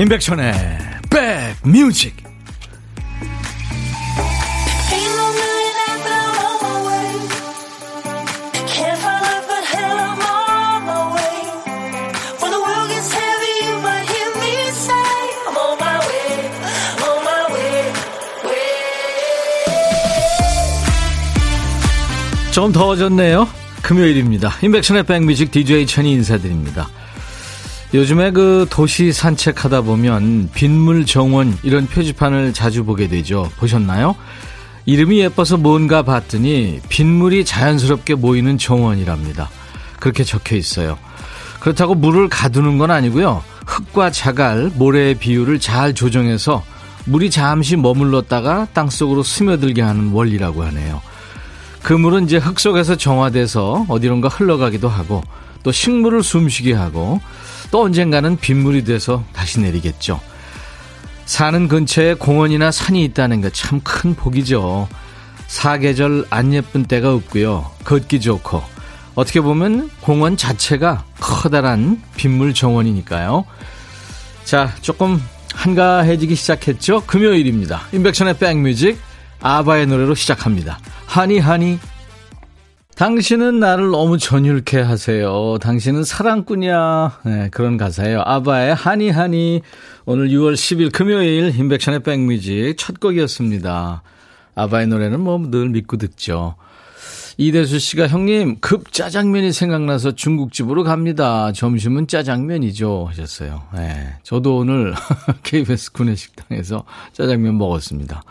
[0.00, 0.54] 임백천의
[1.62, 2.16] 백뮤직
[22.52, 23.46] 좀 더워졌네요.
[23.82, 24.50] 금요일입니다.
[24.62, 26.88] 임백천의 백뮤직 DJ 천이 인사드립니다.
[27.92, 33.50] 요즘에 그 도시 산책하다 보면 빗물 정원 이런 표지판을 자주 보게 되죠.
[33.58, 34.14] 보셨나요?
[34.86, 39.50] 이름이 예뻐서 뭔가 봤더니 빗물이 자연스럽게 모이는 정원이랍니다.
[39.98, 40.98] 그렇게 적혀 있어요.
[41.58, 43.42] 그렇다고 물을 가두는 건 아니고요.
[43.66, 46.64] 흙과 자갈, 모래의 비율을 잘 조정해서
[47.06, 51.02] 물이 잠시 머물렀다가 땅속으로 스며들게 하는 원리라고 하네요.
[51.82, 55.22] 그 물은 이제 흙 속에서 정화돼서 어디론가 흘러가기도 하고
[55.62, 57.20] 또 식물을 숨쉬게 하고
[57.70, 60.20] 또 언젠가는 빗물이 돼서 다시 내리겠죠.
[61.24, 64.88] 사는 근처에 공원이나 산이 있다는 게 참 큰 복이죠.
[65.46, 67.70] 사계절 안 예쁜 때가 없고요.
[67.84, 68.62] 걷기 좋고
[69.14, 73.44] 어떻게 보면 공원 자체가 커다란 빗물 정원이니까요.
[74.44, 75.22] 자, 조금
[75.54, 77.02] 한가해지기 시작했죠.
[77.06, 77.82] 금요일입니다.
[77.92, 78.98] 인백션의 백뮤직
[79.40, 80.78] 아바의 노래로 시작합니다.
[81.06, 81.78] 하니 하니
[83.00, 85.56] 당신은 나를 너무 전율케 하세요.
[85.62, 87.20] 당신은 사랑꾼이야.
[87.24, 88.20] 네, 그런 가사예요.
[88.26, 89.62] 아바의 하니 하니.
[90.04, 94.02] 오늘 6월 10일 금요일 인백션의 백뮤직 첫 곡이었습니다.
[94.54, 96.56] 아바의 노래는 뭐 늘 믿고 듣죠.
[97.38, 101.52] 이대수 씨가 형님 급 짜장면이 생각나서 중국집으로 갑니다.
[101.52, 103.62] 점심은 짜장면이죠 하셨어요.
[103.76, 104.92] 네, 저도 오늘
[105.42, 106.84] KBS 구내식당에서
[107.14, 108.22] 짜장면 먹었습니다.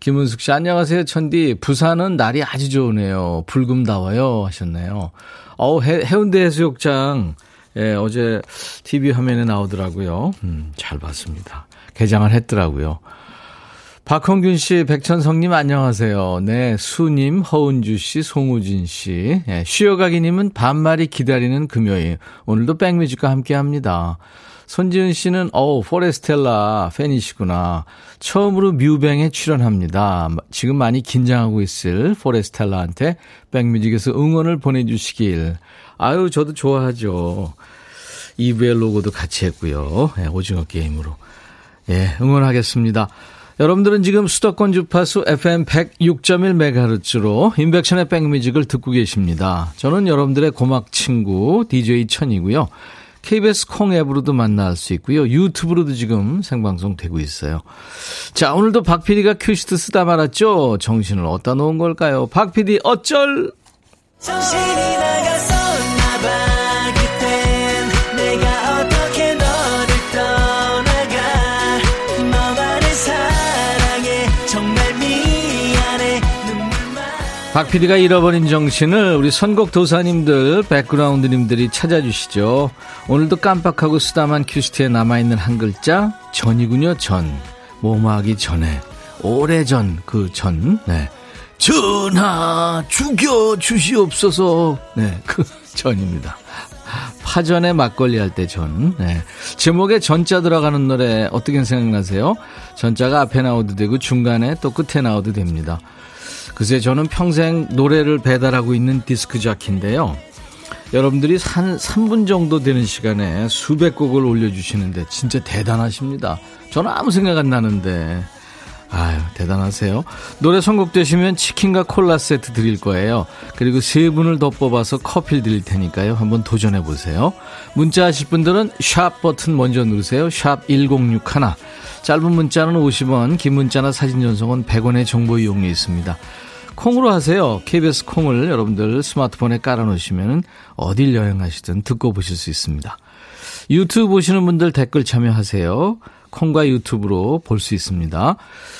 [0.00, 1.56] 김은숙 씨, 안녕하세요, 천디.
[1.60, 3.44] 부산은 날이 아주 좋으네요.
[3.46, 4.44] 불금다워요.
[4.46, 5.10] 하셨네요.
[5.56, 7.34] 어우, 해, 해운대 해수욕장,
[7.76, 8.40] 예, 어제
[8.84, 10.32] TV 화면에 나오더라고요.
[10.44, 11.66] 음, 잘 봤습니다.
[11.94, 13.00] 개장을 했더라고요.
[14.04, 16.40] 박홍균 씨, 백천성님 안녕하세요.
[16.44, 22.18] 네, 수님, 허은주 씨, 송우진 씨, 예, 쉬어가기님은 반말이 기다리는 금요일.
[22.44, 24.18] 오늘도 백뮤직과 함께 합니다.
[24.66, 27.84] 손지은 씨는 어우 포레스텔라 팬이시구나.
[28.18, 30.28] 처음으로 뮤뱅에 출연합니다.
[30.50, 33.16] 지금 많이 긴장하고 있을 포레스텔라한테
[33.50, 35.56] 백뮤직에서 응원을 보내주시길.
[35.98, 37.54] 아유 저도 좋아하죠.
[38.38, 40.10] 2부의 로고도 같이 했고요.
[40.16, 41.16] 네, 오징어 게임으로.
[41.88, 43.08] 예, 응원하겠습니다.
[43.58, 49.72] 여러분들은 지금 수도권 주파수 FM 106.1MHz로 인백션의 백뮤직을 듣고 계십니다.
[49.76, 52.68] 저는 여러분들의 고막 친구 DJ 천이고요.
[53.26, 55.26] KBS 콩 앱으로도 만날 수 있고요.
[55.26, 57.60] 유튜브로도 지금 생방송 되고 있어요.
[58.34, 60.78] 자, 오늘도 박 PD가 큐시트 쓰다 말았죠?
[60.78, 62.28] 정신을 어디다 놓은 걸까요?
[62.28, 63.52] 박 PD 어쩔!
[64.20, 65.65] 정신이 나갔었
[77.56, 82.70] 박 PD가 잃어버린 정신을 우리 선곡 도사님들, 백그라운드님들이 찾아주시죠.
[83.08, 87.34] 오늘도 깜빡하고 쓰다만 큐시트에 남아있는 한 글자, 전이군요, 전.
[87.80, 88.78] 뭐뭐하기 전에.
[89.22, 90.78] 오래전 그 전.
[90.84, 91.08] 네.
[91.56, 94.78] 전하, 죽여 주시옵소서.
[94.94, 95.42] 네, 그
[95.74, 96.36] 전입니다.
[97.22, 98.94] 파전에 막걸리 할 때 전.
[98.98, 99.22] 네.
[99.56, 102.34] 제목에 전자 들어가는 노래 어떻게 생각나세요?
[102.74, 105.80] 전자가 앞에 나오도 되고 중간에 또 끝에 나오도 됩니다.
[106.56, 110.16] 글쎄 저는 평생 노래를 배달하고 있는 디스크 자키인데요.
[110.94, 116.38] 여러분들이 한 3분 정도 되는 시간에 수백 곡을 올려주시는데 진짜 대단하십니다.
[116.70, 118.24] 저는 아무 생각 안 나는데.
[118.88, 120.02] 아유, 대단하세요.
[120.38, 123.26] 노래 선곡되시면 치킨과 콜라 세트 드릴 거예요.
[123.56, 126.14] 그리고 세 분을 더 뽑아서 커피를 드릴 테니까요.
[126.14, 127.34] 한번 도전해 보세요.
[127.74, 130.30] 문자 하실 분들은 샵 버튼 먼저 누르세요.
[130.30, 131.20] 샵 1061.
[132.02, 136.16] 짧은 문자는 50원, 긴 문자나 사진 전송은 100원의 정보 이용료 있습니다.
[136.76, 137.60] 콩으로 하세요.
[137.64, 140.44] KBS 콩을 여러분들 스마트폰에 깔아놓으시면
[140.76, 142.96] 어딜 여행하시든 듣고 보실 수 있습니다.
[143.70, 145.98] 유튜브 보시는 분들 댓글 참여하세요.
[146.30, 148.36] 콩과 유튜브로 볼 수 있습니다.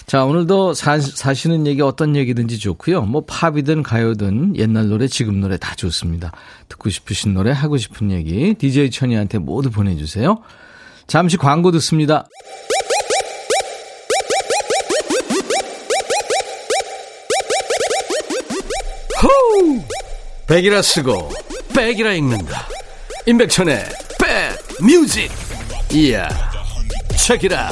[0.07, 3.03] 자, 오늘도 사, 사시는 얘기 어떤 얘기든지 좋고요.
[3.03, 6.33] 뭐 팝이든 가요든 옛날 노래, 지금 노래 다 좋습니다.
[6.69, 10.39] 듣고 싶으신 노래, 하고 싶은 얘기 DJ 천이한테 모두 보내주세요.
[11.07, 12.27] 잠시 광고 듣습니다.
[20.49, 21.31] 백이라 쓰고
[21.75, 22.69] back이라 읽는다.
[23.27, 23.85] 임백천의
[24.21, 25.29] 백 뮤직.
[25.93, 26.29] 이야.
[27.17, 27.71] 책이라.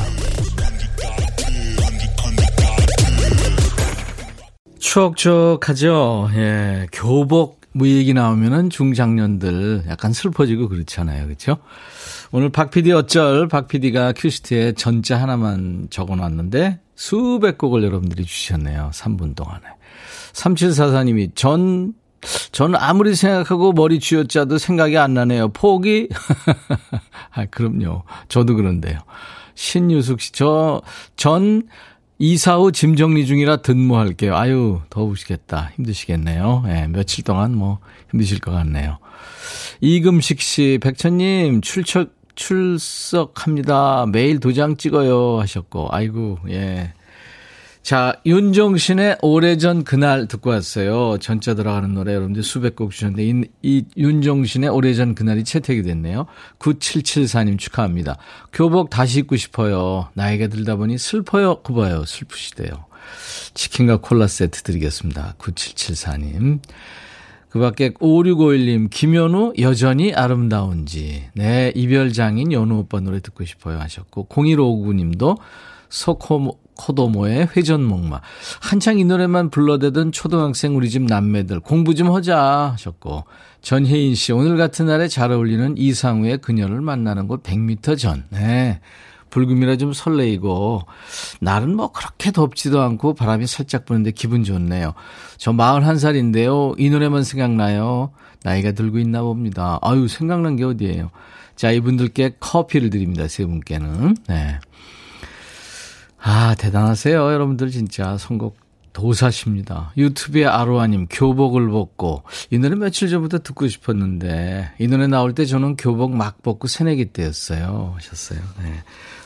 [4.80, 6.30] 추억적하죠.
[6.34, 6.86] 예.
[6.92, 11.26] 교복 뭐 얘기 나오면은 중장년들 약간 슬퍼지고 그렇잖아요.
[11.26, 11.58] 그렇죠?
[12.32, 18.90] 오늘 박 PD 어쩔 박 PD가 큐시트에 전자 하나만 적어놨는데 수백 곡을 여러분들이 주셨네요.
[18.92, 19.62] 3분 동안에.
[20.32, 21.94] 3744님이 전,
[22.52, 25.48] 전 아무리 생각하고 머리 쥐어짜도 생각이 안 나네요.
[25.48, 26.08] 포기?
[27.32, 28.02] 아, 그럼요.
[28.28, 28.98] 저도 그런데요.
[29.54, 30.82] 신유숙 씨, 저,
[31.16, 31.62] 전
[32.18, 34.36] 이사 후 짐 정리 중이라 근무할게요.
[34.36, 35.72] 아유, 더우시겠다.
[35.76, 36.64] 힘드시겠네요.
[36.68, 37.78] 예, 네, 며칠 동안 뭐
[38.10, 38.98] 힘드실 것 같네요.
[39.80, 44.06] 이금식 씨, 백천님, 출석, 출석합니다.
[44.12, 45.40] 매일 도장 찍어요.
[45.40, 46.92] 하셨고, 아이고, 예.
[47.84, 51.18] 자, 윤종신의 오래전 그날 듣고 왔어요.
[51.18, 56.24] 전자 들어가는 노래 여러분들 수백 곡 주셨는데, 이, 이 윤종신의 오래전 그날이 채택이 됐네요.
[56.60, 58.16] 9774님 축하합니다.
[58.54, 60.08] 교복 다시 입고 싶어요.
[60.14, 61.60] 나이가 들다 보니 슬퍼요.
[61.60, 62.06] 그봐요.
[62.06, 62.86] 슬프시대요.
[63.52, 65.34] 치킨과 콜라 세트 드리겠습니다.
[65.36, 66.60] 9774님.
[67.50, 71.24] 그 밖에 5651님, 김현우 여전히 아름다운지.
[71.34, 75.36] 네, 이별장인 연우 오빠 노래 듣고 싶어요 하셨고, 0159님도
[75.94, 78.20] 소코 코도모의 회전목마.
[78.60, 83.22] 한창 이 노래만 불러대던 초등학생 우리 집 남매들 공부 좀 하자 하셨고
[83.60, 88.24] 전혜인 씨 오늘 같은 날에 잘 어울리는 이상우의 그녀를 만나는 곳 100m 전.
[88.30, 88.80] 네.
[89.30, 90.82] 불금이라 좀 설레이고
[91.40, 94.94] 날은 뭐 그렇게 덥지도 않고 바람이 살짝 부는데 기분 좋네요.
[95.36, 96.74] 저 41살인데요.
[96.76, 98.10] 이 노래만 생각나요.
[98.42, 99.78] 나이가 들고 있나 봅니다.
[99.80, 101.10] 아유 생각난 게 어디예요.
[101.54, 103.28] 자 이분들께 커피를 드립니다.
[103.28, 104.16] 세 분께는.
[104.26, 104.58] 네.
[106.26, 107.16] 아, 대단하세요.
[107.16, 108.56] 여러분들 진짜 선곡
[108.94, 109.92] 도사십니다.
[109.98, 115.76] 유튜브에 아로아님 교복을 벗고 이 노래 며칠 전부터 듣고 싶었는데 이 노래 나올 때 저는
[115.76, 117.92] 교복 막 벗고 새내기 때였어요.
[117.96, 118.38] 하셨어요.
[118.62, 118.82] 네.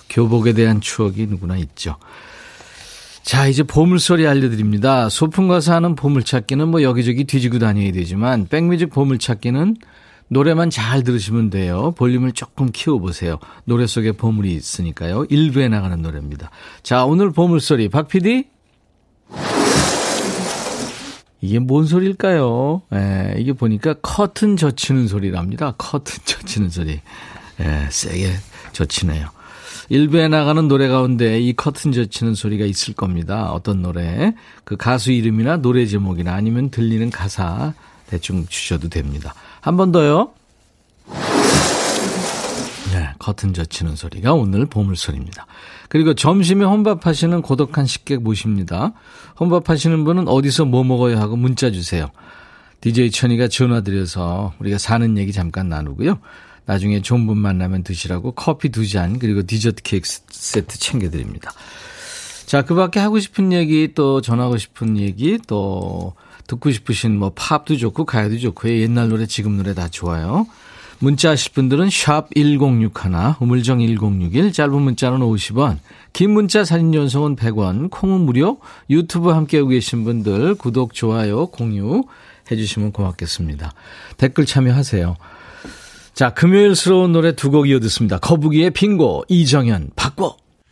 [0.08, 1.96] 교복에 대한 추억이 누구나 있죠.
[3.22, 5.08] 자, 이제 보물소리 알려드립니다.
[5.08, 9.76] 소풍 가서 하는 보물찾기는 뭐 여기저기 뒤지고 다녀야 되지만 백뮤직 보물찾기는
[10.28, 11.92] 노래만 잘 들으시면 돼요.
[11.96, 13.38] 볼륨을 조금 키워보세요.
[13.64, 15.26] 노래 속에 보물이 있으니까요.
[15.30, 16.50] 일부에 나가는 노래입니다.
[16.82, 17.88] 자, 오늘 보물소리.
[17.88, 18.44] 박 PD?
[21.40, 22.82] 이게 뭔 소리일까요?
[22.94, 25.75] 예, 이게 보니까 커튼 젖히는 소리랍니다.
[25.78, 27.00] 커튼 젖히는 소리.
[27.60, 28.32] 예, 세게
[28.72, 29.28] 젖히네요.
[29.90, 33.50] 일부에 나가는 노래 가운데 이 커튼 젖히는 소리가 있을 겁니다.
[33.52, 34.34] 어떤 노래?
[34.64, 37.72] 그 가수 이름이나 노래 제목이나 아니면 들리는 가사
[38.08, 39.34] 대충 주셔도 됩니다.
[39.68, 40.30] 한 번 더요.
[42.94, 45.46] 네, 커튼 젖히는 소리가 오늘 보물소리입니다.
[45.90, 48.94] 그리고 점심에 혼밥하시는 고독한 식객 모십니다.
[49.38, 52.10] 혼밥하시는 분은 어디서 뭐 먹어야 하고 문자 주세요.
[52.80, 56.18] DJ 천이가 전화드려서 우리가 사는 얘기 잠깐 나누고요.
[56.64, 61.52] 나중에 좋은 분 만나면 드시라고 커피 두 잔 그리고 디저트 케이크 세트 챙겨드립니다.
[62.46, 66.14] 자, 그 밖에 하고 싶은 얘기 또 전하고 싶은 얘기 또
[66.48, 70.46] 듣고 싶으신 뭐 팝도 좋고 가요도 좋고 옛날 노래 지금 노래 다 좋아요.
[70.98, 75.78] 문자 하실 분들은 샵 1061, 우물정 1061, 짧은 문자는 50원,
[76.12, 78.58] 긴 문자 사진 연속은 100원, 콩은 무료,
[78.90, 82.02] 유튜브 함께하고 계신 분들 구독, 좋아요, 공유
[82.50, 83.72] 해주시면 고맙겠습니다.
[84.16, 85.16] 댓글 참여하세요.
[86.14, 88.18] 자, 금요일스러운 노래 두 곡 이어 듣습니다.
[88.18, 90.37] 거북이의 빙고, 이정현, 바꿔!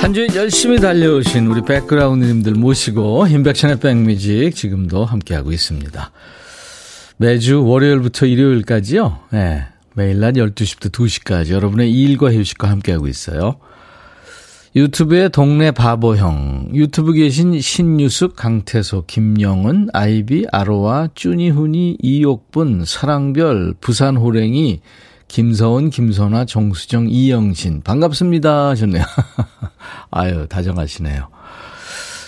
[0.00, 6.10] 한 주 열심히 달려오신 우리 백그라운드님들 모시고 인백션의 백뮤직 지금도 함께하고 있습니다.
[7.18, 9.18] 매주 월요일부터 일요일까지요.
[9.30, 13.56] 네, 매일 낮 12시부터 2시까지 여러분의 일과 휴식과 함께하고 있어요.
[14.74, 24.80] 유튜브에 동네 바보형, 유튜브 계신 신유숙, 강태소, 김영은, 아이비, 아로와, 쭈니훈이, 이옥분, 사랑별, 부산호랭이,
[25.30, 27.82] 김서원, 김선아, 정수정, 이영신.
[27.82, 28.70] 반갑습니다.
[28.70, 29.04] 하셨네요.
[30.10, 31.28] 아유, 다정하시네요.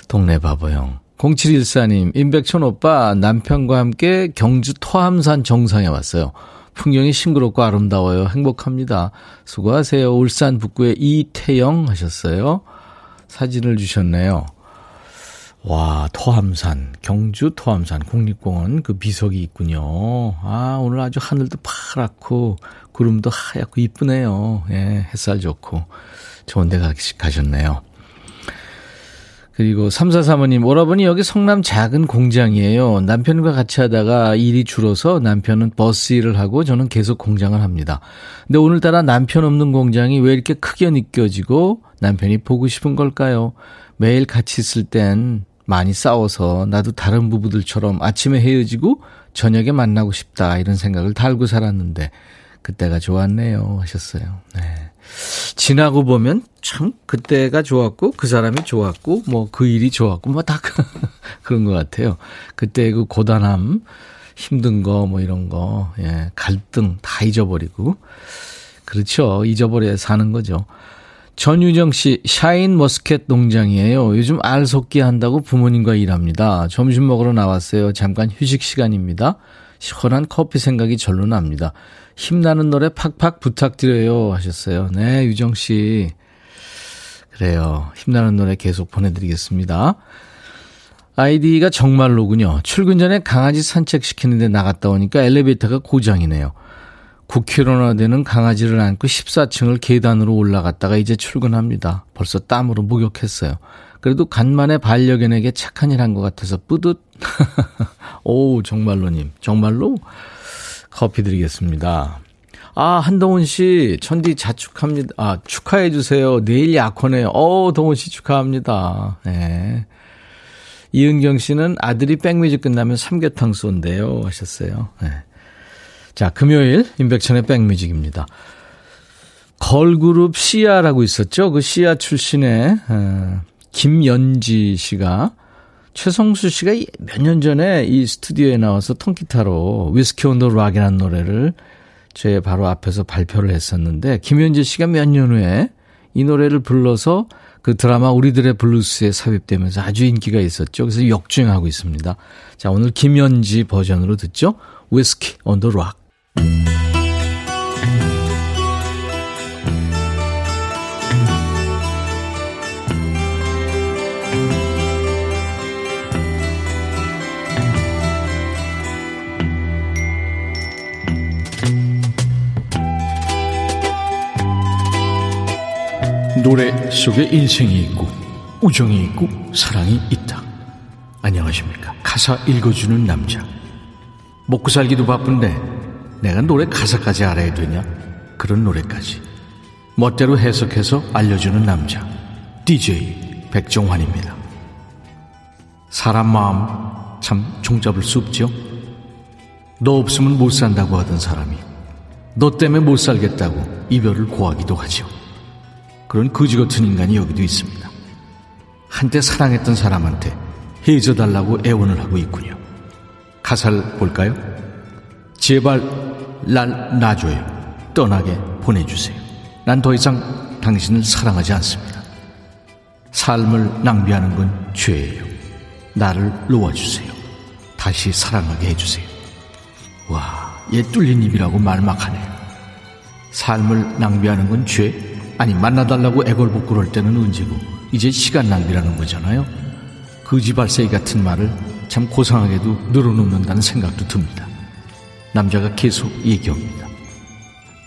[0.07, 1.01] 동네 바보형.
[1.19, 6.31] 0714님, 임백천 오빠, 남편과 함께 경주 토함산 정상에 왔어요.
[6.75, 8.29] 풍경이 싱그럽고 아름다워요.
[8.29, 9.11] 행복합니다.
[9.47, 10.17] 수고하세요.
[10.17, 12.61] 울산 북구의 이태영 하셨어요.
[13.27, 14.47] 사진을 주셨네요.
[15.65, 20.35] 와, 토함산, 경주 토함산 국립공원 그 비석이 있군요.
[20.43, 22.57] 아, 오늘 아주 하늘도 파랗고
[22.91, 24.65] 구름도 하얗고 이쁘네요.
[24.71, 25.85] 예, 햇살 좋고
[26.47, 27.83] 좋은 데 가, 가셨네요.
[29.53, 33.03] 그리고 3435님, 오라버니 여기 성남 작은 공장이에요.
[33.03, 38.01] 남편과 같이 하다가 일이 줄어서 남편은 버스 일을 하고 저는 계속 공장을 합니다.
[38.47, 43.53] 근데 오늘따라 남편 없는 공장이 왜 이렇게 크게 느껴지고 남편이 보고 싶은 걸까요?
[43.99, 49.01] 매일 같이 있을 땐 많이 싸워서 나도 다른 부부들처럼 아침에 헤어지고
[49.33, 52.11] 저녁에 만나고 싶다 이런 생각을 달고 살았는데
[52.63, 54.41] 그때가 좋았네요 하셨어요.
[54.55, 54.91] 네.
[55.57, 60.61] 지나고 보면 참 그때가 좋았고 그 사람이 좋았고 뭐 그 일이 좋았고 뭐 다
[61.43, 62.17] 그런 것 같아요.
[62.55, 63.83] 그때 그 고단함,
[64.37, 67.97] 힘든 거 뭐 이런 거, 예, 갈등 다 잊어버리고
[68.85, 69.45] 그렇죠.
[69.45, 70.65] 잊어버려야 사는 거죠.
[71.37, 74.17] 전유정 씨, 샤인 머스켓 농장이에요.
[74.17, 76.69] 요즘 알 솟기 한다고 부모님과 일합니다.
[76.69, 77.93] 점심 먹으러 나왔어요.
[77.93, 79.39] 잠깐 휴식 시간입니다.
[79.79, 81.73] 시원한 커피 생각이 절로 납니다.
[82.17, 84.91] 힘나는 노래 팍팍 부탁드려요 하셨어요.
[84.95, 86.11] 네, 유정 씨.
[87.31, 87.91] 그래요.
[87.97, 89.97] 힘나는 노래 계속 보내드리겠습니다.
[91.17, 92.61] 아이디가 정말로군요.
[92.63, 96.53] 출근 전에 강아지 산책시키는데 나갔다 오니까 엘리베이터가 고장이네요.
[97.29, 102.05] 9km나 되는 강아지를 안고 14층을 계단으로 올라갔다가 이제 출근합니다.
[102.15, 103.55] 벌써 땀으로 목욕했어요.
[104.01, 107.01] 그래도 간만에 반려견에게 착한 일 한 것 같아서 뿌듯.
[108.25, 109.31] 오, 정말로님.
[109.41, 109.97] 정말로?
[110.91, 112.19] 커피 드리겠습니다.
[112.75, 115.15] 아, 한동훈 씨, 천디 자축합니다.
[115.17, 116.45] 아, 축하해주세요.
[116.45, 117.29] 내일 약혼해요.
[117.29, 119.19] 어 동훈 씨 축하합니다.
[119.25, 119.87] 네.
[120.93, 124.23] 이은경 씨는 아들이 백뮤직 끝나면 삼계탕 쏜대요.
[124.25, 124.89] 하셨어요.
[125.01, 125.09] 네.
[126.15, 128.27] 자, 금요일, 임백천의 백뮤직입니다.
[129.59, 131.53] 걸그룹 시아라고 있었죠.
[131.53, 133.41] 그 시아 출신의, 어,
[133.71, 135.33] 김연지 씨가
[135.95, 141.53] 최성수 씨가 몇 년 전에 이 스튜디오에 나와서 통기타로 Whisky on the Rock이라는 노래를
[142.15, 145.71] 제 바로 앞에서 발표를 했었는데 김연지 씨가 몇 년 후에
[146.15, 147.27] 이 노래를 불러서
[147.63, 150.85] 그 드라마 우리들의 블루스에 삽입되면서 아주 인기가 있었죠.
[150.85, 152.17] 그래서 역주행하고 있습니다.
[152.57, 154.57] 자, 오늘 김연지 버전으로 듣죠.
[154.91, 156.02] Whisky on the Rock.
[176.43, 178.09] 노래 속에 인생이 있고
[178.61, 180.43] 우정이 있고 사랑이 있다.
[181.23, 181.95] 안녕하십니까.
[182.03, 183.45] 가사 읽어주는 남자.
[184.47, 185.82] 먹고 살기도 바쁜데
[186.23, 187.85] 내가 노래 가사까지 알아야 되냐?
[188.39, 189.21] 그런 노래까지.
[189.97, 192.07] 멋대로 해석해서 알려주는 남자.
[192.65, 194.35] DJ 백종환입니다.
[195.91, 198.49] 사람 마음 참 종잡을 수 없죠?
[199.81, 201.57] 너 없으면 못 산다고 하던 사람이
[202.35, 205.07] 너 때문에 못 살겠다고 이별을 고하기도 하죠.
[206.09, 207.91] 그런 거지 같은 인간이 여기도 있습니다.
[208.89, 210.37] 한때 사랑했던 사람한테
[210.87, 212.57] 해줘달라고 애원을 하고 있군요.
[213.43, 214.35] 가사를 볼까요?
[215.37, 215.81] 제발
[216.47, 217.91] 날 놔줘요.
[217.95, 219.17] 떠나게 보내주세요.
[219.65, 220.21] 난 더 이상
[220.61, 222.03] 당신을 사랑하지 않습니다.
[223.13, 225.25] 삶을 낭비하는 건 죄예요.
[225.95, 227.13] 나를 놓아주세요.
[227.77, 229.05] 다시 사랑하게 해주세요.
[230.09, 232.33] 와, 얘 뚫린 입이라고 말막 하네요.
[233.33, 234.95] 삶을 낭비하는 건 죄?
[235.39, 237.57] 아니 만나달라고 애걸복 그럴 때는 언제고
[237.91, 239.45] 이제 시간 낭비라는 거잖아요.
[240.25, 241.53] 거지발사이 같은 말을
[241.89, 244.47] 참 고상하게도 늘어놓는다는 생각도 듭니다.
[245.33, 246.87] 남자가 계속 얘기합니다.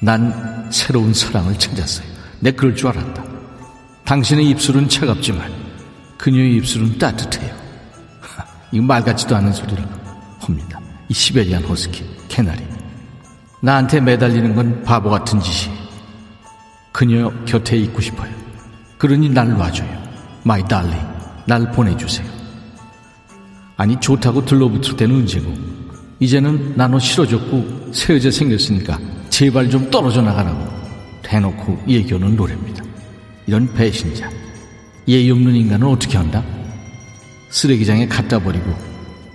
[0.01, 2.07] 난 새로운 사랑을 찾았어요.
[2.39, 3.23] 내 그럴 줄 알았다.
[4.03, 5.51] 당신의 입술은 차갑지만
[6.17, 7.55] 그녀의 입술은 따뜻해요.
[8.71, 9.83] 이거 말 같지도 않은 소리를
[10.39, 10.79] 합니다.
[11.09, 12.63] 이 시베리안 허스키, 개나리.
[13.61, 15.75] 나한테 매달리는 건 바보 같은 짓이에요.
[16.91, 18.31] 그녀 곁에 있고 싶어요.
[18.97, 20.03] 그러니 날 놔줘요.
[20.43, 20.99] My darling,
[21.45, 22.27] 날 보내주세요.
[23.77, 25.74] 아니 좋다고 들러붙을 때는 언제고
[26.19, 30.65] 이제는 나 너 싫어졌고 새 여자 생겼으니까 제발 좀 떨어져 나가라고
[31.23, 32.83] 대놓고 얘기하는 노래입니다.
[33.47, 34.29] 이런 배신자,
[35.07, 36.43] 예의 없는 인간은 어떻게 한다?
[37.49, 38.73] 쓰레기장에 갖다 버리고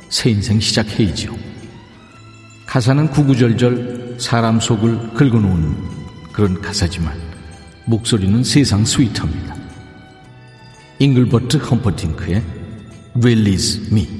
[0.08, 1.34] 새 인생 시작해야지요.
[2.66, 5.76] 가사는 구구절절 사람 속을 긁어놓은
[6.32, 7.14] 그런 가사지만
[7.87, 9.56] 목소리는 세상 스위트합니다.
[10.99, 12.42] 잉글버트 험퍼팅크의
[13.14, 14.19] Release Me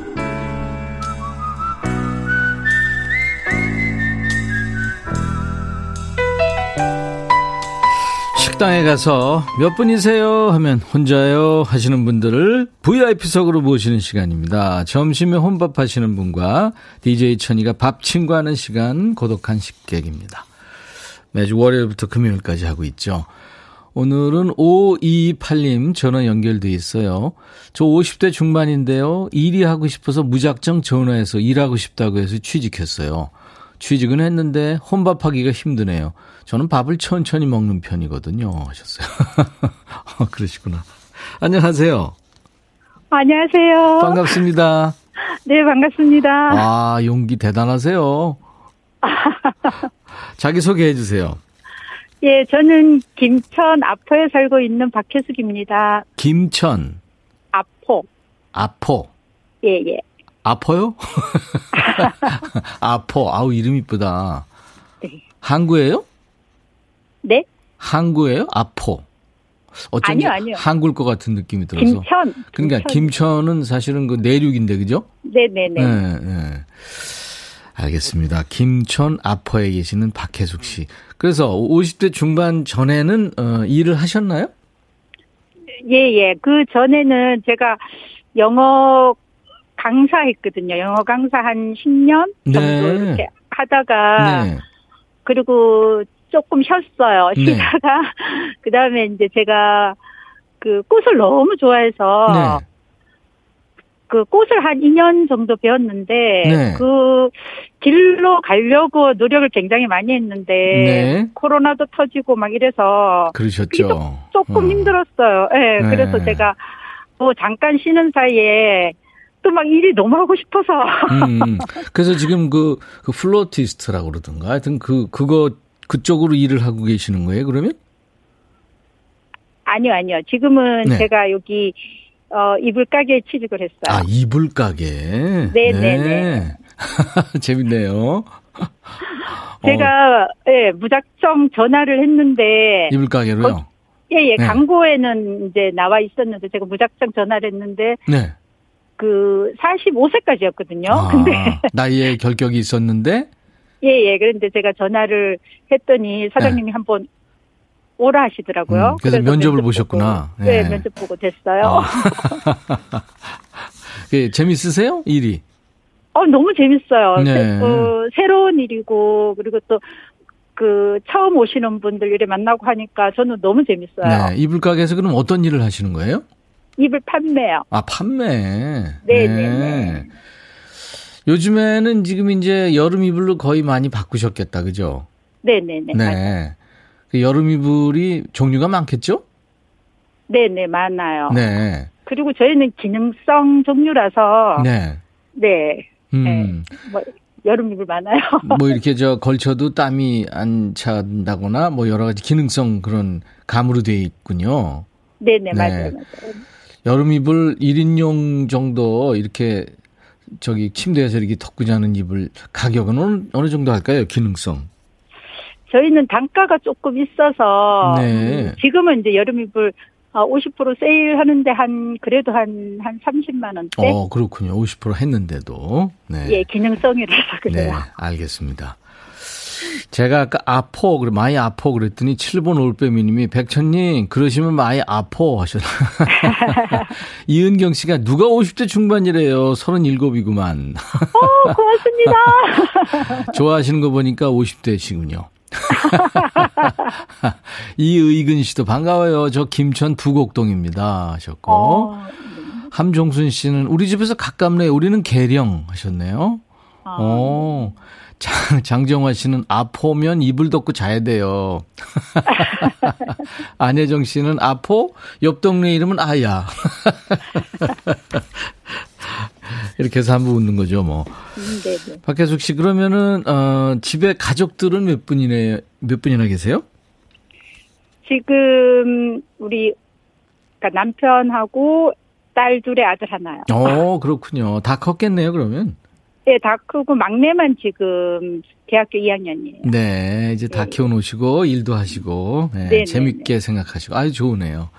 [8.61, 14.83] 식당에 가서 몇 분이세요 하면 혼자요 하시는 분들을 VIP석으로 모시는 시간입니다.
[14.83, 20.45] 점심에 혼밥 하시는 분과 DJ 천이가 밥 친구하는 시간 고독한 식객입니다.
[21.31, 23.25] 매주 월요일부터 금요일까지 하고 있죠.
[23.95, 27.33] 오늘은 5228님 전화 연결돼 있어요.
[27.73, 29.27] 저 50대 중반인데요.
[29.31, 33.31] 일이 하고 싶어서 무작정 전화해서 일하고 싶다고 해서 취직했어요.
[33.81, 36.13] 취직은 했는데 혼밥하기가 힘드네요.
[36.45, 38.51] 저는 밥을 천천히 먹는 편이거든요.
[38.67, 39.07] 하셨어요.
[40.19, 40.83] 어, 그러시구나.
[41.39, 42.13] 안녕하세요.
[43.09, 43.99] 안녕하세요.
[44.01, 44.93] 반갑습니다.
[45.45, 46.29] 네, 반갑습니다.
[46.53, 48.37] 아, 용기 대단하세요.
[50.37, 51.37] 자기소개 해 주세요.
[52.23, 56.03] 예, 저는 김천 아포에 살고 있는 박혜숙입니다.
[56.17, 57.01] 김천.
[57.51, 58.03] 아포.
[58.51, 59.07] 아포.
[59.63, 59.99] 예, 예.
[60.43, 60.95] 아퍼요?
[62.79, 63.29] 아포.
[63.33, 64.45] 아우, 이름 이쁘다.
[65.01, 65.23] 네.
[65.39, 66.03] 항구예요?
[67.21, 67.43] 네?
[67.77, 68.47] 항구예요?
[68.51, 69.03] 아포.
[69.91, 70.55] 어쩐지 아니요, 아니요.
[70.57, 72.01] 항구일 것 같은 느낌이 들어서.
[72.01, 72.33] 김천.
[72.53, 72.91] 그러니까 김천.
[72.91, 75.05] 김천 은 사실은 그 내륙인데 그죠?
[75.21, 75.69] 네네네.
[75.69, 76.65] 네, 네.
[77.73, 78.43] 알겠습니다.
[78.49, 80.87] 김천 아퍼에 계시는 박혜숙 씨.
[81.17, 84.47] 그래서 50대 중반 전에는 어, 일을 하셨나요?
[85.89, 86.35] 예, 예.
[86.41, 87.77] 그 전에는 제가
[88.37, 89.15] 영어
[89.81, 90.77] 강사했거든요.
[90.77, 92.95] 영어 강사 한 10년 정도 네.
[92.95, 94.57] 이렇게 하다가 네.
[95.23, 97.31] 그리고 조금 쉬었어요.
[97.35, 97.45] 네.
[97.45, 98.01] 쉬다가
[98.61, 99.95] 그다음에 이제 제가
[100.59, 102.65] 그 꽃을 너무 좋아해서 네.
[104.07, 106.73] 그 꽃을 한 2년 정도 배웠는데 네.
[106.77, 107.29] 그
[107.79, 111.27] 길로 가려고 노력을 굉장히 많이 했는데 네.
[111.33, 114.19] 코로나도 터지고 막 이래서 그러셨죠.
[114.31, 114.67] 조금 어.
[114.67, 115.49] 힘들었어요.
[115.55, 115.89] 예, 네.
[115.89, 116.55] 그래서 제가
[117.17, 118.93] 뭐 잠깐 쉬는 사이에
[119.43, 120.73] 또 막 일이 너무 하고 싶어서
[121.11, 121.57] 음, 음.
[121.93, 125.51] 그래서 지금 그, 그 플로리스트라고 그러던가 하여튼 그, 그거,
[125.87, 127.73] 그쪽으로 일을 하고 계시는 거예요, 그러면?
[129.65, 130.21] 아니요, 아니요.
[130.29, 130.97] 지금은 네.
[130.97, 131.73] 제가 여기
[132.29, 133.81] 어 이불 가게에 취직을 했어요.
[133.87, 134.85] 아, 이불 가게.
[135.53, 136.57] 네, 네, 네.
[137.39, 138.23] 재밌네요.
[139.65, 143.65] 제가 예, 무작정 전화를 했는데 이불 가게로요?
[144.13, 144.45] 예, 예, 네.
[144.45, 148.33] 광고에는 이제 나와 있었는데 제가 무작정 전화를 했는데 네.
[149.11, 150.89] 그 45세까지였거든요.
[150.91, 151.31] 아, 근데
[151.73, 153.31] 나이에 결격이 있었는데,
[153.83, 154.17] 예, 예.
[154.19, 155.39] 그런데 제가 전화를
[155.71, 157.07] 했더니 사장님이 한번
[157.97, 158.79] 오라 하시더라고요.
[158.81, 158.87] 네.
[158.89, 160.29] 음, 그래서 면접을 면접 보셨구나.
[160.37, 160.69] 보고, 네, 예.
[160.69, 161.63] 면접 보고 됐어요.
[161.63, 161.81] 어.
[164.11, 165.01] 그 재밌으세요?
[165.07, 165.41] 일이?
[166.13, 167.23] 어, 너무 재밌어요.
[167.23, 167.33] 네.
[167.33, 169.79] 새- 어, 새로운 일이고, 그리고 또,
[170.53, 174.29] 그, 처음 오시는 분들 이렇게 만나고 하니까 저는 너무 재밌어요.
[174.29, 174.35] 네.
[174.37, 176.21] 이불 가게에서 그럼 어떤 일을 하시는 거예요?
[176.77, 177.63] 입을 판매요.
[177.69, 178.27] 아, 판매.
[179.05, 180.03] 네, 네, 네.
[181.27, 185.05] 요즘에는 지금 이제 여름 이불로 거의 많이 바꾸셨겠다, 그죠?
[185.43, 185.93] 네 네 네.
[185.93, 186.55] 네.
[187.09, 189.23] 그 여름 이불이 종류가 많겠죠?
[190.27, 191.29] 네 네, 많아요.
[191.33, 191.89] 네.
[192.05, 194.97] 그리고 저희는 기능성 종류라서, 네.
[195.33, 195.87] 네.
[196.13, 196.63] 음.
[196.91, 197.01] 뭐,
[197.45, 198.19] 여름 입을 많아요.
[198.59, 204.85] 뭐 이렇게 저 걸쳐도 땀이 안 찬다거나 뭐 여러 가지 기능성 그런 감으로 되어 있군요.
[205.19, 205.53] 네네, 네.
[205.53, 206.33] 맞아요, 맞아요.
[206.85, 209.65] 여름 이불 1인용 정도 이렇게
[210.39, 214.05] 저기 침대에서 이렇게 덮고 자는 이불 가격은 어느, 어느 정도 할까요?
[214.05, 214.69] 기능성.
[215.71, 218.49] 저희는 단가가 조금 있어서 네.
[218.49, 219.71] 음, 지금은 이제 여름 이불
[220.13, 223.69] 어, 50% 세일하는데 한 그래도 한한 30만 원대.
[223.77, 224.53] 어, 그렇군요.
[224.55, 225.91] 50% 했는데도.
[226.07, 226.27] 네.
[226.29, 227.73] 예, 기능성이라서 네, 그래요.
[227.95, 228.75] 알겠습니다.
[229.91, 235.65] 제가 아까 아포, 그래, 많이 아포 그랬더니 7번 올빼미님이 백천님, 그러시면 많이 아포 하셨나.
[237.27, 239.53] 이은경 씨가 누가 50대 중반이래요.
[239.53, 240.75] 37이구만.
[240.75, 243.23] 어, 고맙습니다.
[243.33, 245.27] 좋아하시는 거 보니까 50대시군요.
[247.77, 249.29] 이의근 씨도 반가워요.
[249.31, 251.13] 저 김천 부곡동입니다.
[251.13, 251.51] 하셨고.
[251.51, 252.03] 어,
[252.71, 254.67] 함종순 씨는 우리 집에서 가깝네.
[254.67, 256.39] 우리는 계령 하셨네요.
[256.83, 257.73] 어, 어.
[258.19, 258.31] 장,
[258.63, 261.61] 장정화 씨는 아포면 이불 덮고 자야 돼요.
[263.57, 264.93] 안혜정 씨는 아포?
[265.23, 266.45] 옆 동네 이름은 아야.
[269.79, 271.03] 이렇게 해서 한번 웃는 거죠, 뭐.
[271.37, 272.01] 음, 네네.
[272.03, 276.63] 박혜숙 씨, 그러면은, 어, 집에 가족들은 몇 분이네, 몇 분이나 계세요?
[278.07, 279.73] 지금 우리
[280.59, 281.93] 그러니까 남편하고
[282.33, 283.41] 딸 둘에 아들 하나요.
[283.51, 284.59] 어, 그렇군요.
[284.59, 285.75] 다 컸겠네요, 그러면.
[286.31, 289.69] 네, 다 크고 막내만 지금 대학교 2학년이에요.
[289.69, 290.69] 네, 이제 다 네.
[290.69, 294.69] 키워놓으시고, 일도 하시고, 네, 네, 재밌게 생각하시고, 아주 좋으네요.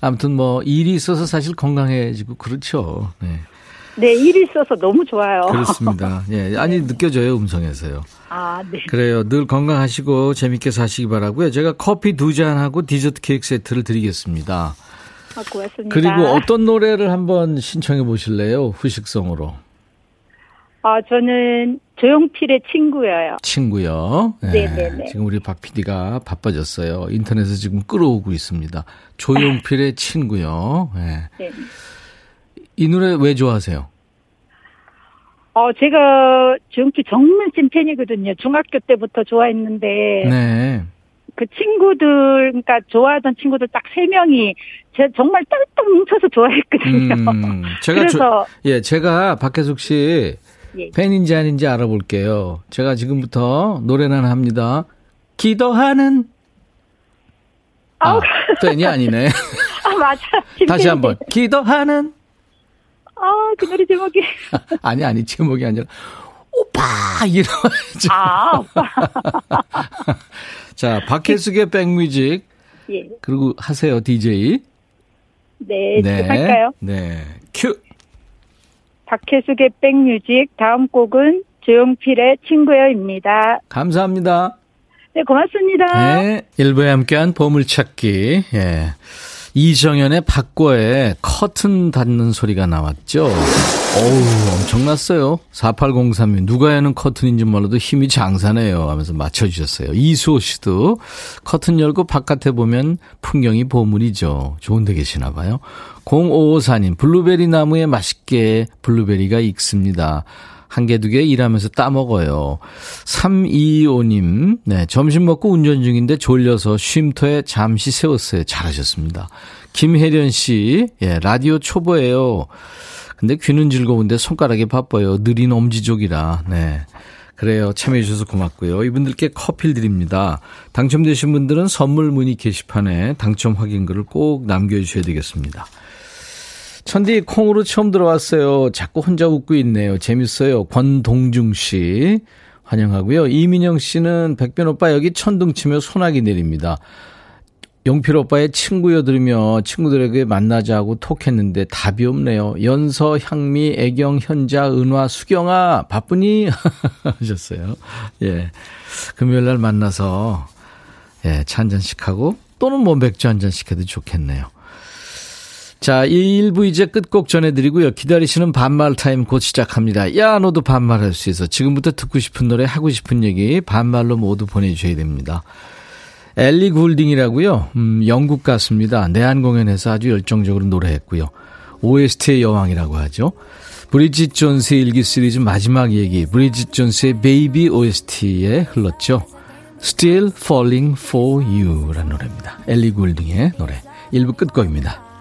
[0.00, 3.12] 아무튼 뭐, 일이 있어서 사실 건강해지고, 그렇죠.
[3.20, 3.28] 네.
[3.94, 5.42] 네, 일이 있어서 너무 좋아요.
[5.42, 6.24] 그렇습니다.
[6.32, 8.00] 예, 아니 느껴져요 음성에서요.
[8.28, 8.80] 아, 네.
[8.88, 9.22] 그래요.
[9.28, 11.52] 늘 건강하시고 재밌게 사시기 바라고요.
[11.52, 14.74] 제가 커피 두 잔하고 디저트 케이크 세트를 드리겠습니다.
[15.36, 15.94] 아, 고맙습니다.
[15.94, 18.70] 그리고 어떤 노래를 한번 신청해 보실래요?
[18.70, 19.54] 후식성으로.
[20.82, 23.36] 아, 저는 조용필의 친구예요.
[23.42, 24.34] 친구요.
[24.42, 25.04] 네, 네네네.
[25.06, 27.08] 지금 우리 박 PD가 바빠졌어요.
[27.10, 28.84] 인터넷에 지금 끌어오고 있습니다.
[29.18, 30.90] 조용필의 친구요.
[30.94, 31.28] 네.
[31.38, 31.50] 네.
[32.76, 33.86] 이 노래 왜 좋아하세요?
[35.52, 38.34] 어, 제가 조용필 정말 찐 팬이거든요.
[38.36, 39.86] 중학교 때부터 좋아했는데.
[40.30, 40.82] 네.
[41.36, 44.54] 그 친구들, 그러니까 좋아하던 친구들 딱 세 명이
[44.96, 47.14] 제 정말 똘똘 뭉쳐서 좋아했거든요.
[47.30, 50.36] 음, 제가 그래서 조- 예, 제가 박혜숙 씨
[50.78, 50.90] 예.
[50.90, 52.62] 팬인지 아닌지 알아볼게요.
[52.70, 54.84] 제가 지금부터 노래는 합니다.
[55.36, 56.28] 기도하는
[57.98, 58.20] 아, 아우,
[58.62, 59.28] 팬이 아니네.
[59.84, 60.22] 아 맞아.
[60.68, 62.12] 다시 한번 기도하는
[63.16, 64.20] 아, 그 노래 제목이.
[64.82, 65.84] 아니 아니 제목이 아니라
[66.52, 66.82] 오빠
[67.26, 68.08] 이러죠.
[68.10, 68.82] 아, 오빠.
[70.74, 72.44] 자 박혜숙의 백뮤직
[72.90, 73.08] 예.
[73.20, 74.60] 그리고 하세요 DJ.
[75.58, 76.72] 네, 할까요?
[76.78, 77.22] 네.
[77.52, 77.78] 큐.
[79.10, 83.58] 박혜숙의 백뮤직 다음 곡은 조용필의 친구여입니다.
[83.68, 84.56] 감사합니다.
[85.14, 86.20] 네, 고맙습니다.
[86.22, 86.42] 네.
[86.56, 88.44] 일부에 함께한 보물찾기.
[88.54, 88.86] 예.
[89.54, 93.24] 이정현의 박고에 커튼 닫는 소리가 나왔죠.
[93.24, 95.40] 어우, 엄청났어요.
[95.52, 98.88] 4803님, 누가 여는 커튼인지 몰라도 힘이 장사네요.
[98.88, 99.92] 하면서 맞춰주셨어요.
[99.92, 100.98] 이수호 씨도
[101.42, 104.56] 커튼 열고 바깥에 보면 풍경이 보물이죠.
[104.60, 105.58] 좋은 데 계시나 봐요.
[106.04, 110.24] 0554님, 블루베리 나무에 맛있게 블루베리가 익습니다.
[110.70, 112.60] 한 개, 두 개 일하면서 따먹어요.
[113.04, 118.44] 325님, 네, 점심 먹고 운전 중인데 졸려서 쉼터에 잠시 세웠어요.
[118.44, 119.28] 잘하셨습니다.
[119.72, 122.46] 김혜련 씨, 예, 라디오 초보예요.
[123.16, 125.18] 근데 귀는 즐거운데 손가락이 바빠요.
[125.22, 126.80] 느린 엄지족이라, 네.
[127.34, 127.72] 그래요.
[127.72, 128.84] 참여해주셔서 고맙고요.
[128.84, 130.40] 이분들께 커피를 드립니다.
[130.72, 135.66] 당첨되신 분들은 선물 문의 게시판에 당첨 확인글을 꼭 남겨주셔야 되겠습니다.
[136.84, 138.70] 천디 콩으로 처음 들어왔어요.
[138.72, 139.98] 자꾸 혼자 웃고 있네요.
[139.98, 140.64] 재밌어요.
[140.64, 142.20] 권동중 씨
[142.64, 143.26] 환영하고요.
[143.28, 146.78] 이민영 씨는 백변 오빠 여기 천둥 치며 소나기 내립니다.
[147.86, 152.54] 용필 오빠의 친구여 들으며 친구들에게 만나자 하고 톡했는데 답이 없네요.
[152.62, 156.48] 연서, 향미, 애경, 현자, 은화, 수경아 바쁘니?
[157.02, 157.76] 하셨어요.
[158.22, 158.50] 예.
[159.16, 160.46] 금요일 날 만나서
[161.24, 164.46] 예, 차 한 잔씩 하고 또는 뭐 맥주 한 잔씩 해도 좋겠네요.
[165.80, 167.92] 자, 이 일부 이제 끝곡 전해드리고요.
[167.92, 170.14] 기다리시는 반말 타임 곧 시작합니다.
[170.16, 171.46] 야, 너도 반말할 수 있어.
[171.46, 175.42] 지금부터 듣고 싶은 노래, 하고 싶은 얘기 반말로 모두 보내주셔야 됩니다.
[176.36, 177.70] 엘리 굴딩이라고요.
[177.76, 179.08] 음, 영국 가수입니다.
[179.08, 181.30] 내한 공연에서 아주 열정적으로 노래했고요.
[181.80, 183.32] OST의 여왕이라고 하죠.
[183.90, 189.24] 브리짓 존스의 일기 시리즈 마지막 얘기, 브리짓 존스의 베이비 OST에 흘렀죠.
[189.80, 192.58] Still Falling for You라는 노래입니다.
[192.68, 193.80] 엘리 굴딩의 노래.
[194.12, 195.09] 1부 끝곡입니다.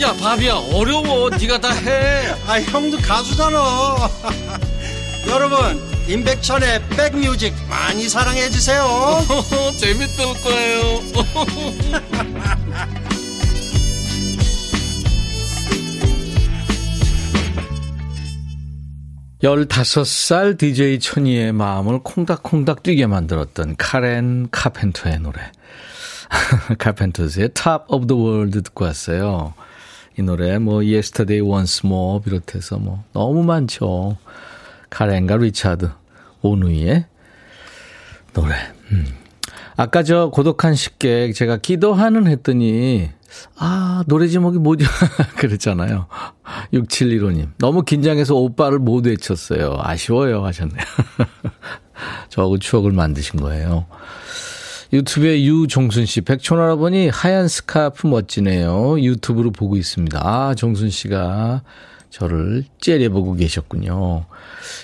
[0.00, 0.54] 야 바비야.
[0.72, 1.30] 어려워.
[1.30, 2.28] 네가 다 해.
[2.46, 3.58] 아 형도 가수잖아.
[5.28, 8.84] 여러분 임백천의 백뮤직 많이 사랑해 주세요.
[9.78, 11.00] 재밌을 거예요.
[19.42, 25.40] 15살 DJ 천이의 마음을 콩닥콩닥 뛰게 만들었던 카렌 카펜터의 노래.
[26.78, 29.54] 카펜터스의 Top of the World 듣고 왔어요.
[30.18, 34.16] 이 노래 뭐 Yesterday Once More 비롯해서 뭐 너무 많죠.
[34.88, 35.90] 카렌과 리차드
[36.42, 37.04] 오누이의
[38.32, 38.54] 노래.
[38.92, 39.06] 음.
[39.76, 43.10] 아까 저 고독한 식객 제가 기도하는 했더니
[43.58, 44.86] 아 노래 제목이 뭐죠?
[45.36, 46.06] 그랬잖아요.
[46.72, 49.76] 6715님 너무 긴장해서 오빠를 못 외쳤어요.
[49.80, 50.84] 아쉬워요 하셨네요.
[52.30, 53.86] 저하고 추억을 만드신 거예요.
[54.92, 59.00] 유튜브에 유종순 씨, 백촌 할아버니 하얀 스카프 멋지네요.
[59.00, 60.20] 유튜브로 보고 있습니다.
[60.22, 61.62] 아, 종순 씨가
[62.10, 64.26] 저를 째려보고 계셨군요.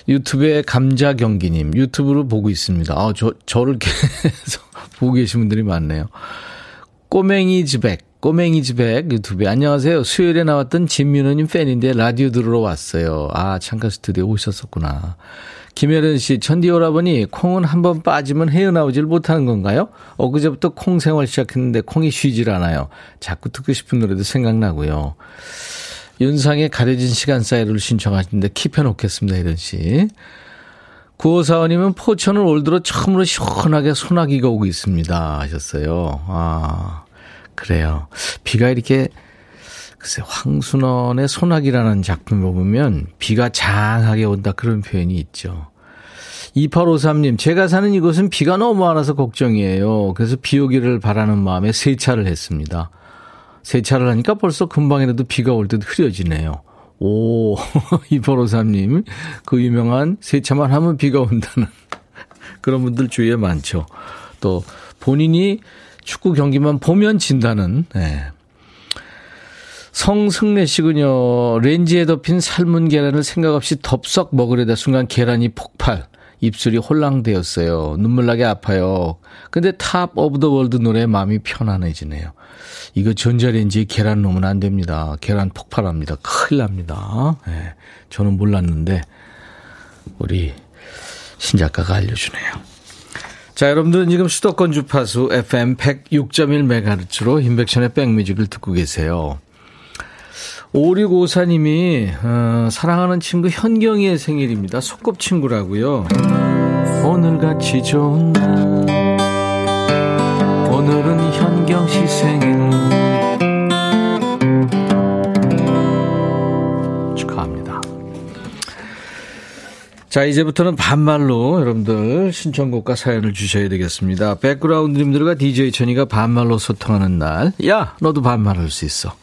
[0.07, 2.93] 유튜브에 감자경기님, 유튜브로 보고 있습니다.
[2.93, 4.61] 아, 저, 저를 계속
[4.99, 6.07] 보고 계신 분들이 많네요.
[7.09, 10.03] 꼬맹이 지백, 꼬맹이즈백 유튜브에 안녕하세요.
[10.03, 13.29] 수요일에 나왔던 진민호님 팬인데 라디오 들으러 왔어요.
[13.33, 15.17] 아, 창가 스튜디오 오셨었구나.
[15.75, 19.89] 김혜련 씨, 천디 오라버니 콩은 한 번 빠지면 헤어나오질 못하는 건가요?
[20.17, 22.89] 엊그제부터 콩 생활 시작했는데 콩이 쉬질 않아요.
[23.19, 25.15] 자꾸 듣고 싶은 노래도 생각나고요.
[26.21, 30.07] 윤상의 가려진 시간 사이를 신청하시는데 킵해놓겠습니다, 혜련 씨.
[31.17, 35.39] 9545님은 포천을 올 들어 처음으로 시원하게 소나기가 오고 있습니다.
[35.39, 36.21] 하셨어요.
[36.27, 37.03] 아,
[37.55, 38.07] 그래요.
[38.43, 39.07] 비가 이렇게,
[40.03, 45.67] 글쎄, 황순원의 소나기라는 작품을 보면 비가 장하게 온다 그런 표현이 있죠.
[46.57, 50.13] 2853님, 제가 사는 이곳은 비가 너무 많아서 걱정이에요.
[50.13, 52.89] 그래서 비 오기를 바라는 마음에 세차를 했습니다.
[53.63, 56.61] 세차를 하니까 벌써 금방이라도 비가 올 듯 흐려지네요.
[56.99, 57.55] 오,
[58.11, 59.05] 2853님,
[59.45, 61.69] 그 유명한 세차만 하면 비가 온다는
[62.59, 63.85] 그런 분들 주위에 많죠.
[64.41, 64.65] 또
[64.99, 65.61] 본인이
[66.03, 68.25] 축구 경기만 보면 진다는, 네.
[69.93, 71.59] 성승래 씨군요.
[71.59, 76.07] 렌지에 덮인 삶은 계란을 생각 없이 덥석 먹으려다 순간 계란이 폭발.
[76.41, 77.95] 입술이 홀랑되었어요.
[77.99, 79.17] 눈물나게 아파요.
[79.49, 82.33] 근데 Top of the World 노래 마음이 편안해지네요.
[82.95, 85.15] 이거 전자레인지에 계란 넣으면 안 됩니다.
[85.21, 86.17] 계란 폭발합니다.
[86.21, 87.37] 큰일 납니다.
[87.47, 87.73] 네,
[88.09, 89.01] 저는 몰랐는데
[90.19, 90.53] 우리
[91.37, 92.53] 신 작가가 알려주네요.
[93.55, 99.39] 자, 여러분들은 지금 수도권 주파수 FM 106.1MHz로 임백천의 백뮤직을 듣고 계세요.
[100.73, 104.81] 5654님이 어, 사랑하는 친구 현경이의 생일입니다.
[104.81, 106.07] 소꿉친구라고요.
[107.05, 108.53] 오늘같이 좋은 날
[110.71, 112.71] 오늘은 현경 씨 생일
[117.15, 117.79] 축하합니다.
[120.09, 124.35] 자, 이제부터는 반말로 여러분들 신청곡과 사연을 주셔야 되겠습니다.
[124.39, 127.53] 백그라운드님들과 DJ 천이가 반말로 소통하는 날.
[127.67, 129.13] 야, 너도 반말할 수 있어.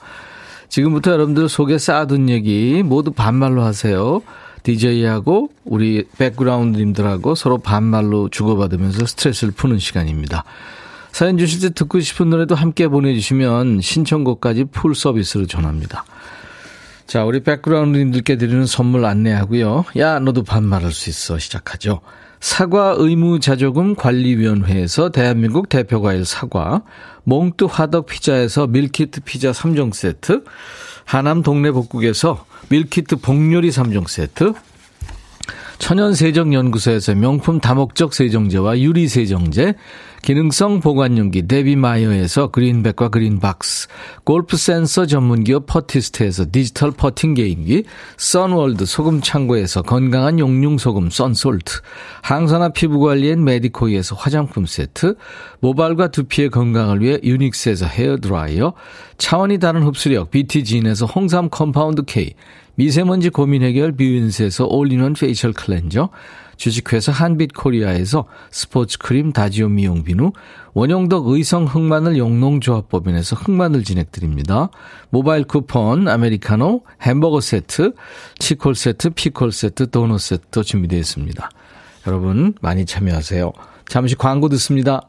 [0.70, 4.22] 지금부터 여러분들 속에 쌓아둔 얘기 모두 반말로 하세요.
[4.62, 10.44] DJ하고 우리 백그라운드님들하고 서로 반말로 주고받으면서 스트레스를 푸는 시간입니다.
[11.12, 16.04] 사연 주실 때 듣고 싶은 노래도 함께 보내주시면 신청곡까지 풀 서비스로 전합니다.
[17.06, 19.86] 자, 우리 백그라운드님들께 드리는 선물 안내하고요.
[19.98, 21.38] 야, 너도 반말할 수 있어.
[21.38, 22.00] 시작하죠.
[22.40, 26.82] 사과 의무자조금 관리위원회에서 대한민국 대표 과일 사과,
[27.24, 30.44] 몽뚜 화덕 피자에서 밀키트 피자 3종 세트,
[31.04, 34.54] 하남 동네 복국에서 밀키트 복요리 3종 세트,
[35.80, 39.74] 천연세정연구소에서 명품 다목적 세정제와 유리세정제,
[40.22, 43.88] 기능성 보관용기 데비마이어에서 그린백과 그린박스,
[44.24, 47.84] 골프 센서 전문기업 퍼티스트에서 디지털 퍼팅 게임기,
[48.18, 51.80] 선월드 소금창고에서 건강한 용융소금 썬솔트,
[52.22, 55.16] 항산화 피부관리엔 메디코이에서 화장품 세트,
[55.60, 58.74] 모발과 두피의 건강을 위해 유닉스에서 헤어드라이어,
[59.16, 62.34] 차원이 다른 흡수력 BT진에서 홍삼 compound K,
[62.74, 66.10] 미세먼지 고민 해결 뷰인스에서 all-in-one facial cleanser,
[66.56, 70.32] 주식회사 한빛코리아에서 스포츠 크림 다지오 미용 비누,
[70.74, 74.70] 원용덕 의성 흑마늘 영농조합법인에서 흑마늘 진액 드립니다.
[75.08, 77.94] 모바일 쿠폰, 아메리카노, 햄버거 세트,
[78.38, 81.50] 치콜 세트, 피콜 세트, 도넛 세트도 준비되어 있습니다.
[82.06, 83.52] 여러분 많이 참여하세요.
[83.88, 85.08] 잠시 광고 듣습니다.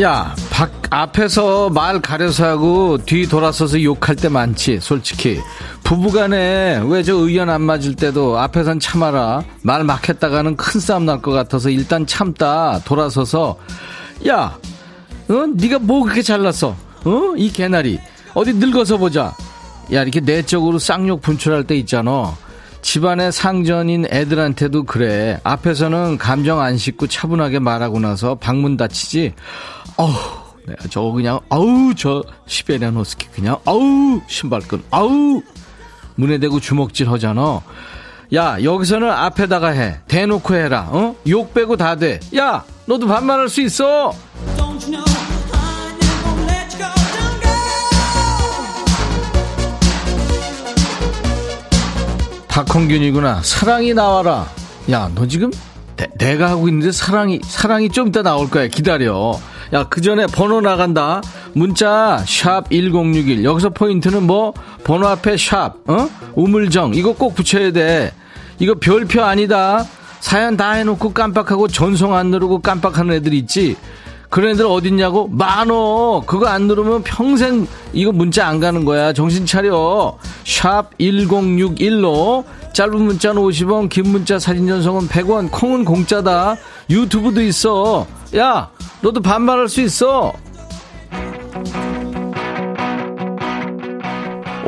[0.00, 5.40] 야, 밖 앞에서 말 가려서 하고 뒤 돌아서서 욕할 때 많지, 솔직히.
[5.82, 9.42] 부부간에 왜 저 의견 안 맞을 때도 앞에선 참아라.
[9.62, 13.58] 말 막 했다가는 큰 싸움 날 것 같아서 일단 참다 돌아서서
[14.28, 14.56] 야,
[15.28, 15.46] 어?
[15.56, 16.76] 네가 뭐 그렇게 잘났어?
[17.04, 17.34] 어?
[17.36, 17.98] 이 개나리
[18.34, 19.34] 어디 늙어서 보자.
[19.92, 22.36] 야, 이렇게 내적으로 쌍욕 분출할 때 있잖아.
[22.82, 25.40] 집안의 상전인 애들한테도 그래.
[25.44, 29.34] 앞에서는 감정 안 싣고 차분하게 말하고 나서 방문 닫히지.
[29.96, 30.12] 어우,
[30.66, 35.42] 내가 저거 그냥, 아우, 저 시베리안 호스키 그냥, 아우, 신발끈, 아우.
[36.14, 37.60] 문에 대고 주먹질 하잖아.
[38.34, 39.98] 야, 여기서는 앞에다가 해.
[40.08, 40.88] 대놓고 해라.
[40.90, 41.14] 어?
[41.28, 42.20] 욕 빼고 다 돼.
[42.36, 44.12] 야, 너도 반말할 수 있어.
[52.58, 53.42] 박홍균이구나.
[53.44, 54.48] 사랑이 나와라.
[54.90, 55.52] 야, 너 지금
[56.16, 58.66] 내, 가 하고 있는데 사랑이 사랑이 좀 이따 나올 거야.
[58.66, 59.38] 기다려.
[59.72, 61.20] 야, 그 전에 번호 나간다.
[61.52, 63.44] 문자 샵 1061.
[63.44, 66.08] 여기서 포인트는 뭐 번호 앞에 샵, 어?
[66.34, 68.12] 우물정 이거 꼭 붙여야 돼.
[68.58, 69.84] 이거 별표 아니다.
[70.18, 73.76] 사연 다 해놓고 깜빡하고 전송 안 누르고 깜빡하는 애들 있지.
[74.30, 75.28] 그런 애들 어딨냐고?
[75.28, 76.22] 많어.
[76.26, 79.12] 그거 안 누르면 평생 이거 문자 안 가는 거야.
[79.12, 80.18] 정신 차려.
[80.44, 86.56] 샵 1061로 짧은 문자는 50원, 긴 문자 사진 전송은 100원, 콩은 공짜다.
[86.90, 88.06] 유튜브도 있어.
[88.36, 90.32] 야, 너도 반말할 수 있어.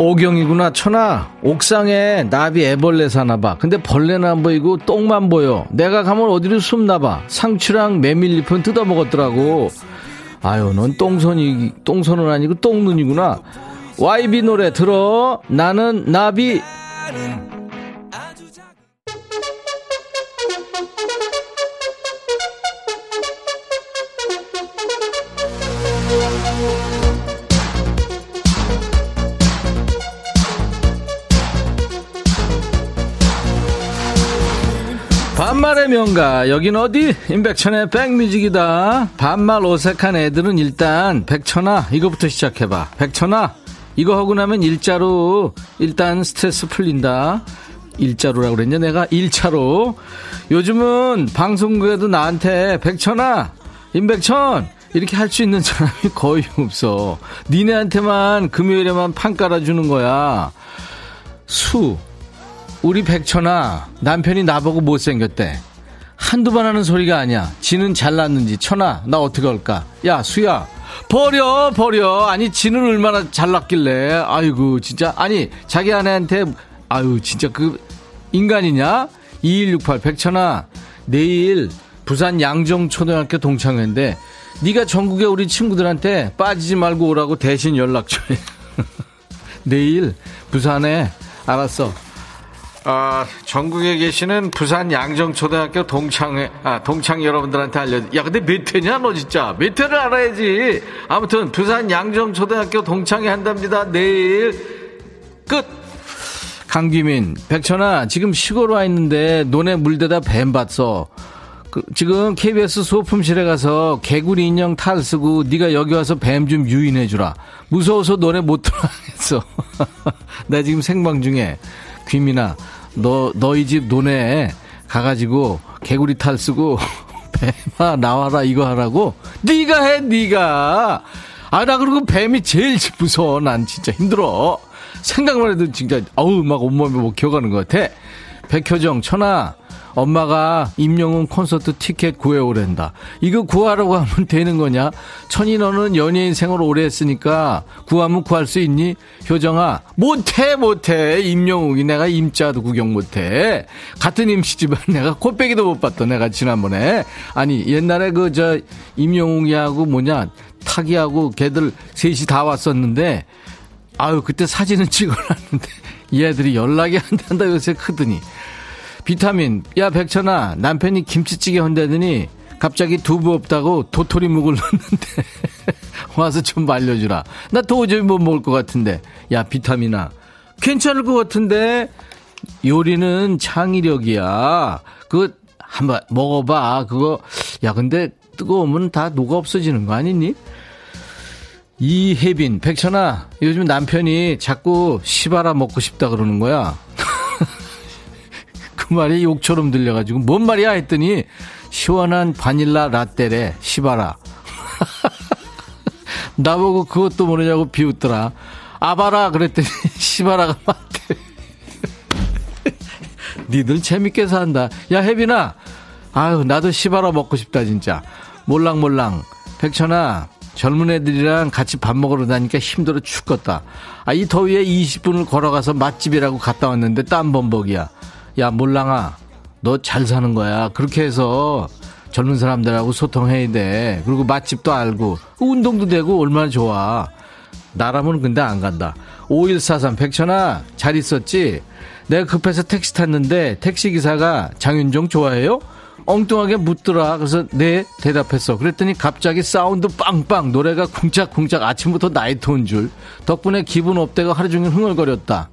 [0.01, 0.73] 오경이구나.
[0.73, 3.59] 천아 옥상에 나비 애벌레 사나봐.
[3.59, 5.67] 근데 벌레는 안 보이고 똥만 보여.
[5.71, 7.25] 내가 가면 어디로 숨나봐.
[7.27, 9.69] 상추랑 메밀잎은 뜯어먹었더라고.
[10.43, 13.41] 아유 넌 똥손이 똥손은 아니고 똥눈이구나.
[13.99, 15.43] YB 노래 들어.
[15.49, 16.63] 나는 나비
[35.81, 36.49] 반말의 명가.
[36.51, 37.15] 여긴 어디?
[37.31, 39.11] 임백천의 백뮤직이다.
[39.17, 42.91] 반말 어색한 애들은 일단 백천아 이거부터 시작해봐.
[42.99, 43.55] 백천아
[43.97, 45.55] 이거 하고 나면 일자로.
[45.79, 47.45] 일단 스트레스 풀린다.
[47.97, 48.79] 일자로라고 그랬냐?
[48.79, 49.97] 내가 일차로.
[50.51, 53.53] 요즘은 방송국에도 나한테 백천아
[53.95, 54.69] 임백천!
[54.93, 57.19] 이렇게 할 수 있는 사람이 거의 없어.
[57.49, 60.53] 니네한테만 금요일에만 판 깔아주는 거야.
[61.47, 61.97] 수
[62.83, 65.59] 우리 백천아 남편이 나보고 못생겼대
[66.21, 67.51] 한두 번 하는 소리가 아니야.
[67.61, 68.59] 지는 잘났는지.
[68.59, 69.85] 천아 나 어떻게 할까?
[70.05, 70.67] 야 수야.
[71.09, 72.27] 버려 버려.
[72.27, 74.13] 아니 지는 얼마나 잘났길래.
[74.27, 75.13] 아이고 진짜.
[75.17, 76.45] 아니 자기 아내한테
[76.89, 77.81] 아유 진짜 그
[78.33, 79.09] 인간이냐?
[79.43, 80.67] 2168 백천아
[81.07, 81.71] 내일
[82.05, 84.19] 부산 양정초등학교 동창회인데
[84.63, 88.21] 네가 전국의 우리 친구들한테 빠지지 말고 오라고 대신 연락 줘.
[89.65, 90.15] 내일
[90.51, 91.11] 부산에
[91.47, 91.93] 알았어
[92.85, 97.99] 아, 전국에 계시는 부산 양정초등학교 동창회, 아, 동창 여러분들한테 알려.
[98.15, 99.55] 야, 근데 몇 회냐, 너 진짜?
[99.59, 100.83] 몇 회를 알아야지.
[101.09, 103.85] 아무튼, 부산 양정초등학교 동창회 한답니다.
[103.91, 104.53] 내일.
[105.47, 105.67] 끝!
[106.69, 111.09] 강기민, 백천아, 지금 시골 와 있는데, 논에 물대다 뱀 봤어.
[111.71, 117.07] 그, 지금 KBS 소품실에 가서 개구리 인형 탈 쓰고 네가 여기 와서 뱀 좀 유인해
[117.07, 117.35] 주라.
[117.69, 119.45] 무서워서 노래 못 들어가겠어.
[120.49, 121.59] 나 지금 생방 중에
[122.11, 122.57] 귀민아,
[122.95, 124.51] 너, 너희 집 논에
[124.89, 126.79] 가가지고 개구리 탈 쓰고
[127.79, 129.15] 뱀아 나와라 이거 하라고?
[129.43, 131.03] 네가 해, 네가.
[131.53, 133.41] 아, 나 그리고 뱀이 제일 무서워.
[133.41, 134.59] 난 진짜 힘들어.
[135.03, 137.93] 생각만 해도 진짜, 어우, 막 온몸에 뭐 기어가는 것 같아.
[138.49, 139.55] 백효정, 천하,
[139.95, 142.93] 엄마가 임영웅 콘서트 티켓 구해오랜다.
[143.21, 144.91] 이거 구하라고 하면 되는 거냐?
[145.29, 148.95] 천이 너는 연예인 생활 오래 했으니까 구하면 구할 수 있니?
[149.29, 151.21] 효정아, 못해, 못해.
[151.21, 153.67] 임영웅이 내가 임자도 구경 못해.
[153.99, 156.05] 같은 임시지만 내가 코빼기도 못 봤다.
[156.05, 157.05] 내가 지난번에.
[157.35, 158.59] 아니, 옛날에 그, 저,
[158.97, 160.31] 임영웅이하고 뭐냐,
[160.65, 163.25] 타기하고 걔들 셋이 다 왔었는데,
[163.99, 165.69] 아유, 그때 사진은 찍어놨는데,
[166.15, 168.19] 얘들이 연락이 안 된다 요새 크더니.
[169.11, 169.65] 비타민.
[169.77, 172.29] 야, 백천아, 남편이 김치찌개 한다더니
[172.61, 175.07] 갑자기 두부 없다고 도토리 묵을 넣는데
[176.17, 177.25] 와서 좀 말려주라.
[177.51, 179.03] 나 도저히 못 먹을 것 같은데.
[179.33, 180.11] 야, 비타민아.
[180.63, 181.91] 괜찮을 것 같은데
[182.65, 184.81] 요리는 창의력이야.
[185.09, 186.87] 그거 한번 먹어봐.
[186.89, 187.19] 그거
[187.65, 190.35] 야 근데 뜨거우면 다 녹아 없어지는 거 아니니?
[191.81, 196.79] 이혜빈, 백천아, 요즘 남편이 자꾸 시바라 먹고 싶다 그러는 거야.
[198.91, 201.23] 그 말이 욕처럼 들려가지고 뭔 말이야 했더니
[201.71, 204.17] 시원한 바닐라 라떼래 시바라.
[206.35, 208.33] 나보고 그것도 모르냐고 비웃더라.
[208.81, 211.15] 아바라 그랬더니 시바라가 맞대
[213.49, 214.69] 니들 재밌게 산다.
[214.91, 215.55] 야 혜빈아.
[216.13, 218.03] 아유 나도 시바라 먹고 싶다 진짜.
[218.47, 219.23] 몰랑몰랑.
[219.61, 220.27] 백천아
[220.57, 223.63] 젊은 애들이랑 같이 밥 먹으러 다니까 힘들어 죽겠다.
[224.05, 227.89] 아 이 더위에 20분을 걸어가서 맛집이라고 갔다 왔는데 땀범벅이야
[228.41, 229.17] 야 몰랑아
[229.61, 231.69] 너 잘 사는 거야 그렇게 해서
[232.11, 237.09] 젊은 사람들하고 소통해야 돼 그리고 맛집도 알고 운동도 되고 얼마나 좋아
[237.73, 238.95] 나라면 근데 안 간다.
[239.29, 241.63] 5143 백천아 잘 있었지?
[242.09, 245.61] 내가 급해서 택시 탔는데 택시기사가 장윤정 좋아해요?
[246.07, 247.19] 엉뚱하게 묻더라.
[247.19, 248.57] 그래서 네 대답했어.
[248.59, 252.91] 그랬더니 갑자기 사운드 빵빵 노래가 쿵짝쿵짝 아침부터 나이트 온 줄.
[253.27, 255.51] 덕분에 기분 up돼가 하루 종일 흥얼거렸다.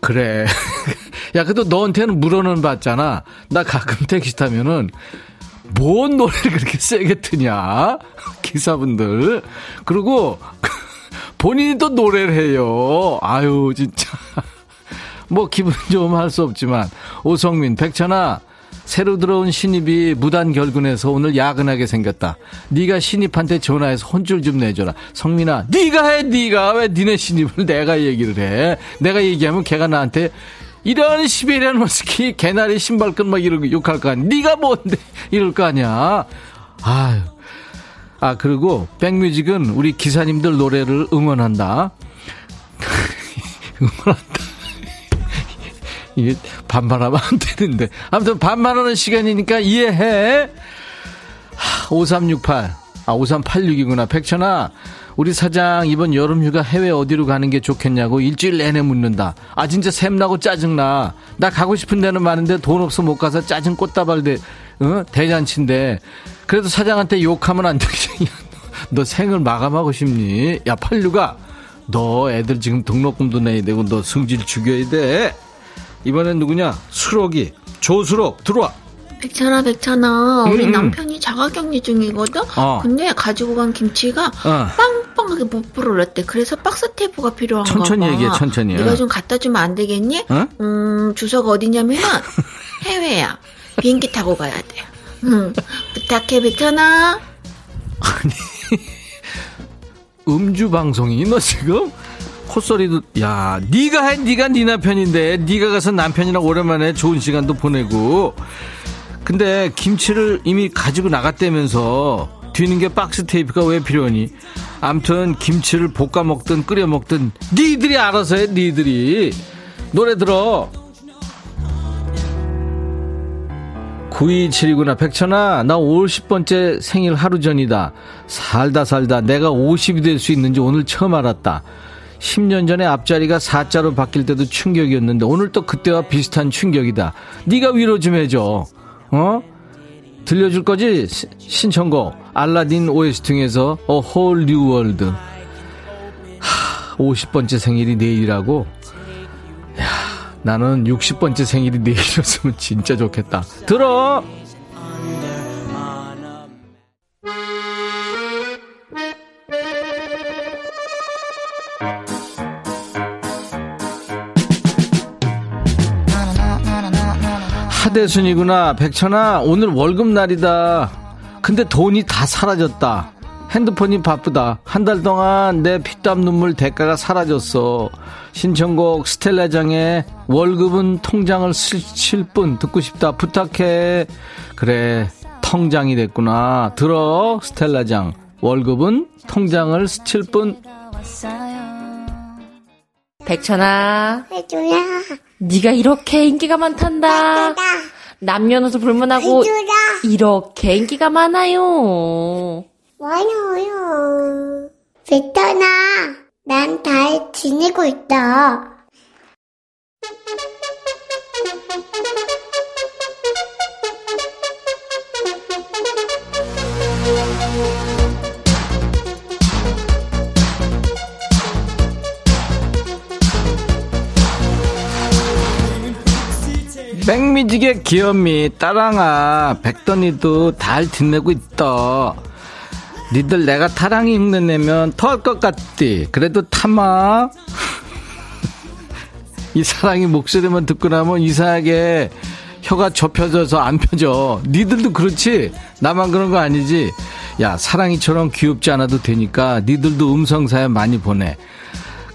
[0.00, 0.46] 그래.
[1.34, 3.22] 야, 그래도 너한테는 물어는 받잖아.
[3.50, 4.90] 나 가끔 택시 타면은
[5.74, 7.98] 뭔 노래를 그렇게 세게 트냐?
[8.42, 9.42] 기사분들.
[9.84, 10.38] 그리고
[11.38, 13.18] 본인이 또 노래를 해요.
[13.22, 14.16] 아유, 진짜.
[15.28, 16.88] 뭐 기분 좋으면 할수 없지만
[17.24, 18.40] 오성민, 백천아
[18.84, 22.36] 새로 들어온 신입이 무단 결근해서 오늘 야근하게 생겼다.
[22.68, 24.94] 네가 신입한테 전화해서 혼줄 좀 내줘라.
[25.12, 28.78] 성민아, 네가 해, 네가 왜 니네 신입을 내가 얘기를 해?
[29.00, 30.30] 내가 얘기하면 걔가 나한테
[30.86, 34.24] 이런 시베리안 머스키 개나리 신발끈 막 이러고 욕할 거 아니야.
[34.28, 34.96] 네가 뭔데
[35.32, 36.24] 이럴 거 아니야.
[36.82, 37.22] 아유.
[38.20, 41.90] 아 그리고 백뮤직은 우리 기사님들 노래를 응원한다.
[43.82, 44.46] 응원한다.
[46.14, 46.36] 이게
[46.68, 47.88] 반말하면 안 되는데.
[48.12, 50.48] 아무튼 반말하는 시간이니까 이해해.
[51.90, 52.74] 5368.
[53.06, 54.08] 아, 5386이구나.
[54.08, 54.70] 백천아,
[55.16, 59.34] 우리 사장 이번 여름 휴가 해외 어디로 가는 게 좋겠냐고 일주일 내내 묻는다.
[59.54, 61.14] 아, 진짜 샘나고 짜증나.
[61.38, 64.36] 나 가고 싶은 데는 많은데 돈 없어 못 가서 짜증 꽃다발 대,
[64.80, 65.02] 어?
[65.10, 66.00] 대잔치인데.
[66.46, 68.10] 그래도 사장한테 욕하면 안 되지.
[68.90, 70.60] 너 생을 마감하고 싶니?
[70.66, 71.36] 야, 86아.
[71.86, 75.34] 너 애들 지금 등록금도 내야 되고 너 승질 죽여야 돼.
[76.04, 76.76] 이번엔 누구냐?
[76.90, 77.52] 수록이.
[77.80, 78.72] 조수록 들어와.
[79.20, 80.44] 백천아, 백천아.
[80.44, 80.72] 우리 음, 음.
[80.72, 82.42] 남편이 자가격리 중이거든?
[82.56, 82.80] 어.
[82.82, 84.68] 근데 가지고 간 김치가 어.
[84.76, 86.24] 빵빵하게 못 불어났대.
[86.26, 88.12] 그래서 박스 테이프가 필요한가 천천히 봐.
[88.12, 88.74] 얘기해, 천천히.
[88.74, 88.96] 네가 어.
[88.96, 90.26] 좀 갖다 주면 안 되겠니?
[90.28, 90.46] 어?
[90.60, 92.02] 음, 주소가 어디냐면은
[92.84, 93.38] 해외야.
[93.80, 94.62] 비행기 타고 가야 돼.
[95.24, 95.52] 응.
[95.94, 97.18] 부탁해, 백천아.
[100.28, 101.90] 음주 방송이 너 지금
[102.48, 108.34] 콧소리도 야 네가 해 네가 네 남편인데 네가 가서 남편이랑 오랜만에 좋은 시간도 보내고
[109.26, 114.28] 근데 김치를 이미 가지고 나갔다면서 뒤는 게 박스 테이프가 왜 필요하니
[114.80, 119.32] 암튼 김치를 볶아 먹든 끓여 먹든 니들이 알아서 해 니들이
[119.90, 120.70] 노래 들어
[124.10, 124.96] 9272구나.
[124.96, 127.92] 백천아, 나 50번째 생일 하루 전이다.
[128.28, 131.62] 살다 살다 내가 50이 될 수 있는지 오늘 처음 알았다.
[132.20, 137.12] 10년 전에 앞자리가 4자로 바뀔 때도 충격이었는데 오늘 또 그때와 비슷한 충격이다.
[137.44, 138.64] 네가 위로 좀 해줘.
[139.10, 139.42] 어?
[140.24, 141.06] 들려줄 거지?
[141.06, 142.14] 시- 신청곡.
[142.34, 145.04] 알라딘 OST 중에서 A Whole New World.
[145.04, 148.66] 하, 50번째 생일이 내일이라고?
[150.42, 153.42] 나는 60번째 생일이 내일이었으면 진짜 좋겠다.
[153.66, 154.22] 들어!
[167.96, 168.74] 대순이구나.
[168.74, 170.90] 백천아, 오늘 월급날이다.
[171.40, 173.10] 근데 돈이 다 사라졌다.
[173.52, 174.58] 핸드폰이 바쁘다.
[174.64, 177.88] 한 달 동안 내 피땀 눈물 대가가 사라졌어.
[178.32, 183.12] 신청곡 스텔라장의 월급은 통장을 스칠 뿐 듣고 싶다.
[183.12, 184.04] 부탁해.
[184.56, 185.08] 그래,
[185.40, 186.72] 통장이 됐구나.
[186.76, 188.12] 들어, 스텔라장.
[188.42, 190.60] 월급은 통장을 스칠 뿐.
[193.24, 194.76] 백천아, 해줘라.
[195.38, 197.54] 네가 이렇게 인기가 많단다.
[198.20, 199.42] 남녀노소 불문하고.
[200.04, 202.64] 이렇게 인기가 많아요.
[202.98, 204.70] 많아요.
[205.06, 205.66] 베터나,
[206.44, 208.72] 난 잘 지내고 있다.
[227.06, 232.14] 백미직의 귀염미 따랑아 백던이도 달 빛내고 있다.
[233.12, 236.08] 니들 내가 타랑이 흉내내면 토할 것 같디.
[236.10, 237.28] 그래도 타마.
[239.54, 242.10] 이 사랑이 목소리만 듣고 나면 이상하게
[242.62, 244.42] 혀가 좁혀져서 안 펴져.
[244.48, 245.52] 니들도 그렇지?
[245.78, 246.90] 나만 그런 거 아니지?
[247.40, 251.36] 야 사랑이처럼 귀엽지 않아도 되니까 니들도 음성사연 많이 보내.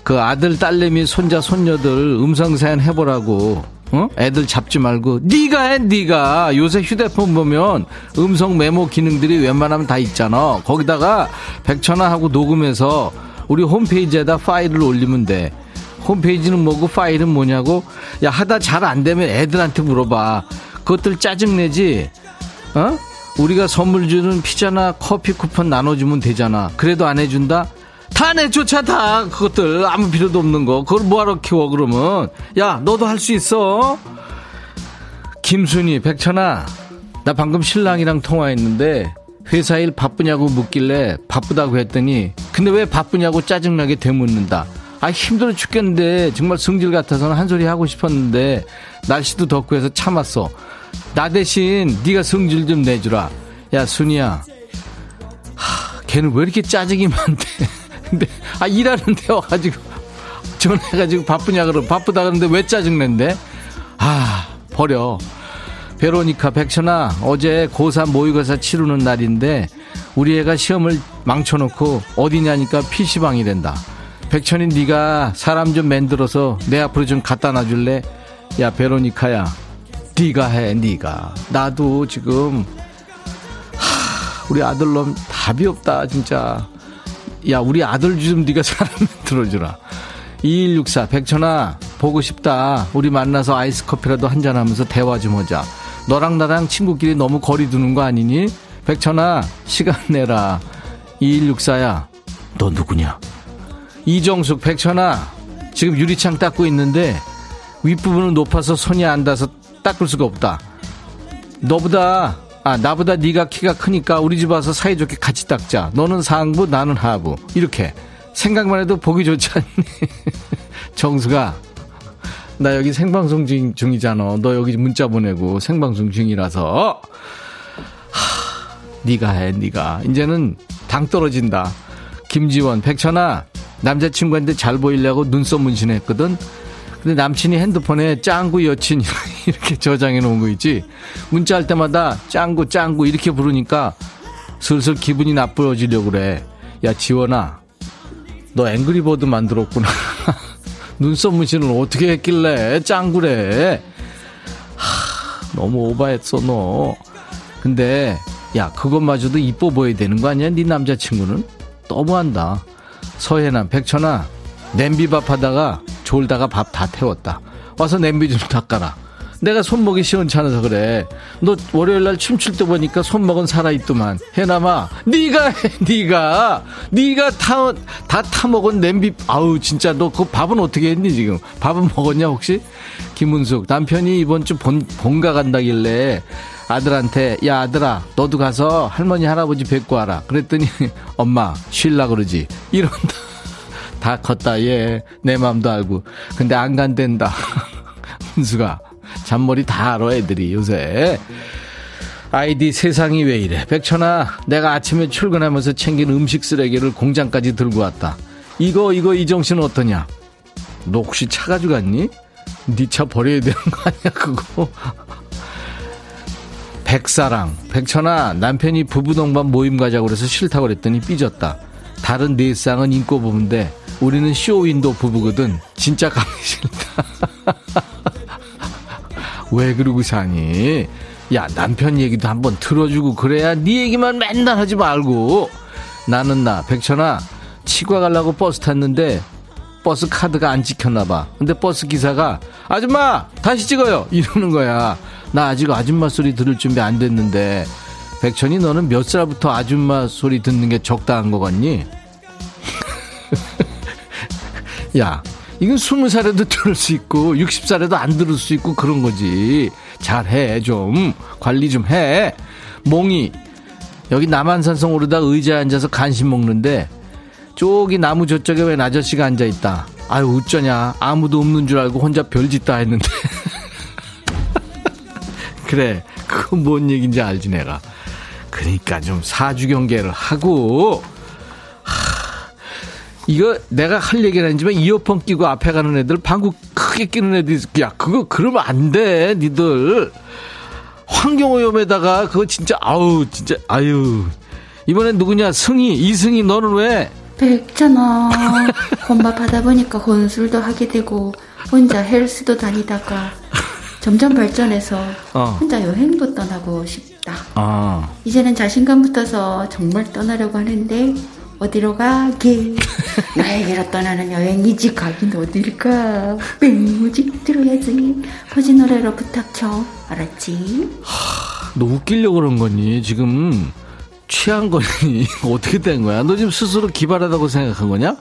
[0.04, 4.08] 그 아들 딸내미 손자 손녀들 음성 사연 해보라고 어?
[4.18, 6.56] 애들 잡지 말고 네가 해 네가.
[6.56, 7.86] 요새 휴대폰 보면
[8.18, 10.62] 음성 메모 기능들이 웬만하면 다 있잖아.
[10.64, 11.28] 거기다가
[11.64, 13.12] 백천화 하고 녹음해서
[13.48, 15.52] 우리 홈페이지에다 파일을 올리면 돼.
[16.08, 17.84] 홈페이지는 뭐고 파일은 뭐냐고?
[18.24, 20.44] 야 하다 잘 안 되면 애들한테 물어봐.
[20.84, 22.10] 그것들 짜증내지?
[22.76, 22.98] 어?
[23.38, 26.70] 우리가 선물 주는 피자나 커피 쿠폰 나눠주면 되잖아.
[26.76, 27.68] 그래도 안 해준다
[28.14, 29.26] 다 내쫓아 다.
[29.26, 30.84] 그것들 아무 필요도 없는 거.
[30.84, 32.30] 그걸 뭐하러 키워 그러면?
[32.58, 33.98] 야 너도 할 수 있어.
[35.42, 36.66] 김순희 백천아.
[37.24, 39.14] 나 방금 신랑이랑 통화했는데
[39.54, 44.66] 회사 일 바쁘냐고 묻길래 바쁘다고 했더니 근데 왜 바쁘냐고 짜증나게 되묻는다.
[45.02, 48.64] 아 힘들어 죽겠는데 정말 승질 같아서는 한 소리 하고 싶었는데
[49.08, 50.50] 날씨도 덥고 해서 참았어.
[51.16, 53.30] 나 대신 네가 성질 좀 내주라.
[53.74, 54.44] 야 순이야.
[55.56, 57.46] 하, 걔는 왜 이렇게 짜증이 많대
[58.12, 58.28] 근데
[58.60, 59.82] 아 일하는데 와가지고
[60.60, 63.36] 전화해가지고 바쁘냐 그러 바쁘다 그러는데 왜 짜증낸대?
[63.98, 65.18] 아 버려.
[65.98, 69.68] 베로니카 백천아 어제 고3 모의고사 치르는 날인데
[70.16, 73.76] 우리 애가 시험을 망쳐놓고 어디냐니까 PC방이 된다.
[74.30, 78.02] 백천이 네가 사람 좀 만들어서 내 앞으로 좀 갖다 놔줄래?
[78.60, 79.46] 야 베로니카야
[80.20, 81.36] 네가 해 네가.
[81.50, 82.66] 나도 지금
[83.76, 86.68] 하, 우리 아들놈 답이 없다 진짜
[87.50, 88.90] 야 우리 아들 좀 네가 사람
[89.26, 89.78] 들어주라.
[90.44, 92.88] 2164 백천아 보고 싶다.
[92.94, 95.64] 우리 만나서 아이스 커피라도 한잔하면서 대화 좀 하자.
[96.10, 98.48] 너랑 나랑 친구끼리 너무 거리 두는 거 아니니?
[98.86, 100.60] 백천아 시간 내라.
[101.22, 102.08] 2164야.
[102.58, 103.20] 너 누구냐?
[104.06, 105.32] 이정숙 백천아
[105.74, 107.16] 지금 유리창 닦고 있는데
[107.84, 109.48] 윗부분은 높아서 손이 안 닿아서
[109.84, 110.60] 닦을 수가 없다.
[111.60, 115.92] 너보다 아 나보다 네가 키가 크니까 우리 집 와서 사이좋게 같이 닦자.
[115.94, 117.36] 너는 상부 나는 하부.
[117.56, 117.94] 이렇게.
[118.34, 119.66] 생각만 해도 보기 좋지 않니?
[120.96, 121.54] 정수가
[122.60, 124.38] 나 여기 생방송 중, 중이잖아.
[124.42, 127.02] 너 여기 문자 보내고 생방송 중이라서.
[128.12, 130.02] 하, 네가 해 네가.
[130.08, 130.56] 이제는
[130.88, 131.70] 당 떨어진다.
[132.30, 133.46] 김지원 백천아
[133.82, 136.38] 남자친구한테 잘 보이려고 눈썹 문신했거든
[137.02, 139.02] 근데 남친이 핸드폰에 짱구 여친
[139.48, 140.84] 이렇게 저장해 놓은 거 있지?
[141.32, 143.96] 문자할 때마다 짱구 짱구 이렇게 부르니까
[144.60, 146.46] 슬슬 기분이 나빠지려고 그래.
[146.84, 147.60] 야 지원아
[148.54, 149.88] 너 앵그리버드 만들었구나.
[151.00, 153.82] 눈썹 문신을 어떻게 했길래 짱구래?
[154.76, 156.96] 하, 너무 오바했어 너.
[157.62, 158.18] 근데
[158.56, 161.44] 야 그것마저도 이뻐 보여야 되는 거 아니야 네 남자친구는?
[161.90, 162.64] 너무한다.
[163.18, 164.28] 서해남 백천아
[164.74, 165.82] 냄비밥 하다가
[166.12, 167.40] 졸다가 밥 다 태웠다.
[167.80, 168.96] 와서 냄비 좀 닦아라.
[169.40, 171.08] 내가 손목이 시원찮아서 그래.
[171.40, 174.20] 너 월요일 날 춤출 때 보니까 손목은 살아있더만.
[174.38, 176.64] 해남아 네가 해 네가.
[176.92, 177.74] 네가 타,
[178.08, 181.40] 다 타먹은 냄비 아우 진짜 너 그 밥은 어떻게 했니 지금?
[181.62, 182.62] 밥은 먹었냐 혹시?
[183.16, 186.22] 김은숙 남편이 이번 주 본, 본가 간다길래
[186.68, 190.24] 아들한테 야 아들아 너도 가서 할머니 할아버지 뵙고 와라.
[190.28, 190.68] 그랬더니
[191.16, 192.48] 엄마 쉴라 그러지.
[192.72, 193.31] 이런다
[194.02, 194.60] 다 컸다.
[194.62, 196.04] 얘내 맘도 알고.
[196.36, 197.32] 근데 안 간댄다.
[198.38, 198.80] 은수가.
[199.26, 201.20] 잔머리 다 알아 애들이 요새.
[202.32, 203.66] 아이디 세상이 왜 이래?
[203.66, 208.18] 백천아 내가 아침에 출근하면서 챙긴 음식 쓰레기를 공장까지 들고 왔다.
[208.58, 210.08] 이거 이거 이 정신 어떠냐?
[210.86, 212.08] 너 혹시 차 가져갔니?
[212.68, 214.70] 네 차 버려야 되는 거 아니야 그거?
[216.86, 217.56] 백사랑.
[217.70, 221.58] 백천아 남편이 부부동반 모임 가자고 그래서 싫다고 그랬더니 삐졌다.
[222.02, 225.60] 다른 네 쌍은 잉꼬 부부인데 우리는 쇼윈도 부부거든.
[225.76, 227.04] 진짜 가기 싫다.
[229.52, 230.88] 왜 그러고 사니?
[231.34, 235.50] 야 남편 얘기도 한번 들어주고 그래야 네 얘기만 맨날 하지 말고.
[236.08, 237.20] 나는 나 백천아
[237.64, 239.22] 치과 가려고 버스 탔는데
[239.84, 241.28] 버스 카드가 안 찍혔나 봐.
[241.38, 244.08] 근데 버스 기사가 아줌마 다시 찍어요.
[244.10, 244.98] 이러는 거야.
[245.32, 247.66] 나 아직 아줌마 소리 들을 준비 안 됐는데.
[248.22, 251.86] 백천이 너는 몇 살부터 아줌마 소리 듣는 게 적당한 거 같니?
[254.98, 255.24] 야,
[255.60, 259.70] 이건 스무 살에도 들을 수 있고, 60살에도 안 들을 수 있고, 그런 거지.
[260.00, 261.14] 잘해, 좀.
[261.40, 262.34] 관리 좀 해.
[262.84, 263.32] 몽이,
[264.12, 266.90] 여기 남한산성 오르다 의자에 앉아서 간식 먹는데,
[267.56, 269.88] 저기 나무 저쪽에 웬 아저씨가 앉아있다.
[270.10, 270.96] 아유, 어쩌냐.
[271.00, 273.08] 아무도 없는 줄 알고 혼자 별짓 다 했는데.
[275.68, 277.80] 그래, 그건 뭔 얘기인지 알지, 내가.
[278.50, 281.02] 그러니까 좀 사주 경계를 하고,
[283.32, 287.94] 이거 내가 할 얘기는 아니지만 이어폰 끼고 앞에 가는 애들 방구 크게 끼는 애들 야
[287.98, 290.12] 그거 그러면 안 돼 니들.
[291.08, 294.26] 환경오염에다가 그거 진짜 아우 진짜 아유.
[294.86, 295.54] 이번엔 누구냐?
[295.54, 297.10] 승희 이승희 너는 왜?
[297.38, 298.30] 백잖아.
[299.08, 301.32] 혼밥 하다 보니까 혼술도 하게 되고
[301.72, 303.32] 혼자 헬스도 다니다가
[304.02, 305.00] 점점 발전해서
[305.34, 305.58] 어.
[305.60, 307.34] 혼자 여행도 떠나고 싶다.
[307.56, 311.14] 아, 이제는 자신감 붙어서 정말 떠나려고 하는데
[311.62, 312.74] 어디로 가게
[313.38, 318.20] 나에게로 떠나는 여행이지 가긴 어딜까 뺑무직 들어야지
[318.52, 320.90] 퍼지 노래로 부탁쳐 알았지?
[321.76, 323.72] 너 웃기려고 그런 거니 지금
[324.28, 325.28] 취한 거니?
[325.46, 326.24] 어떻게 된 거야?
[326.24, 328.16] 너 지금 스스로 기발하다고 생각한 거냐?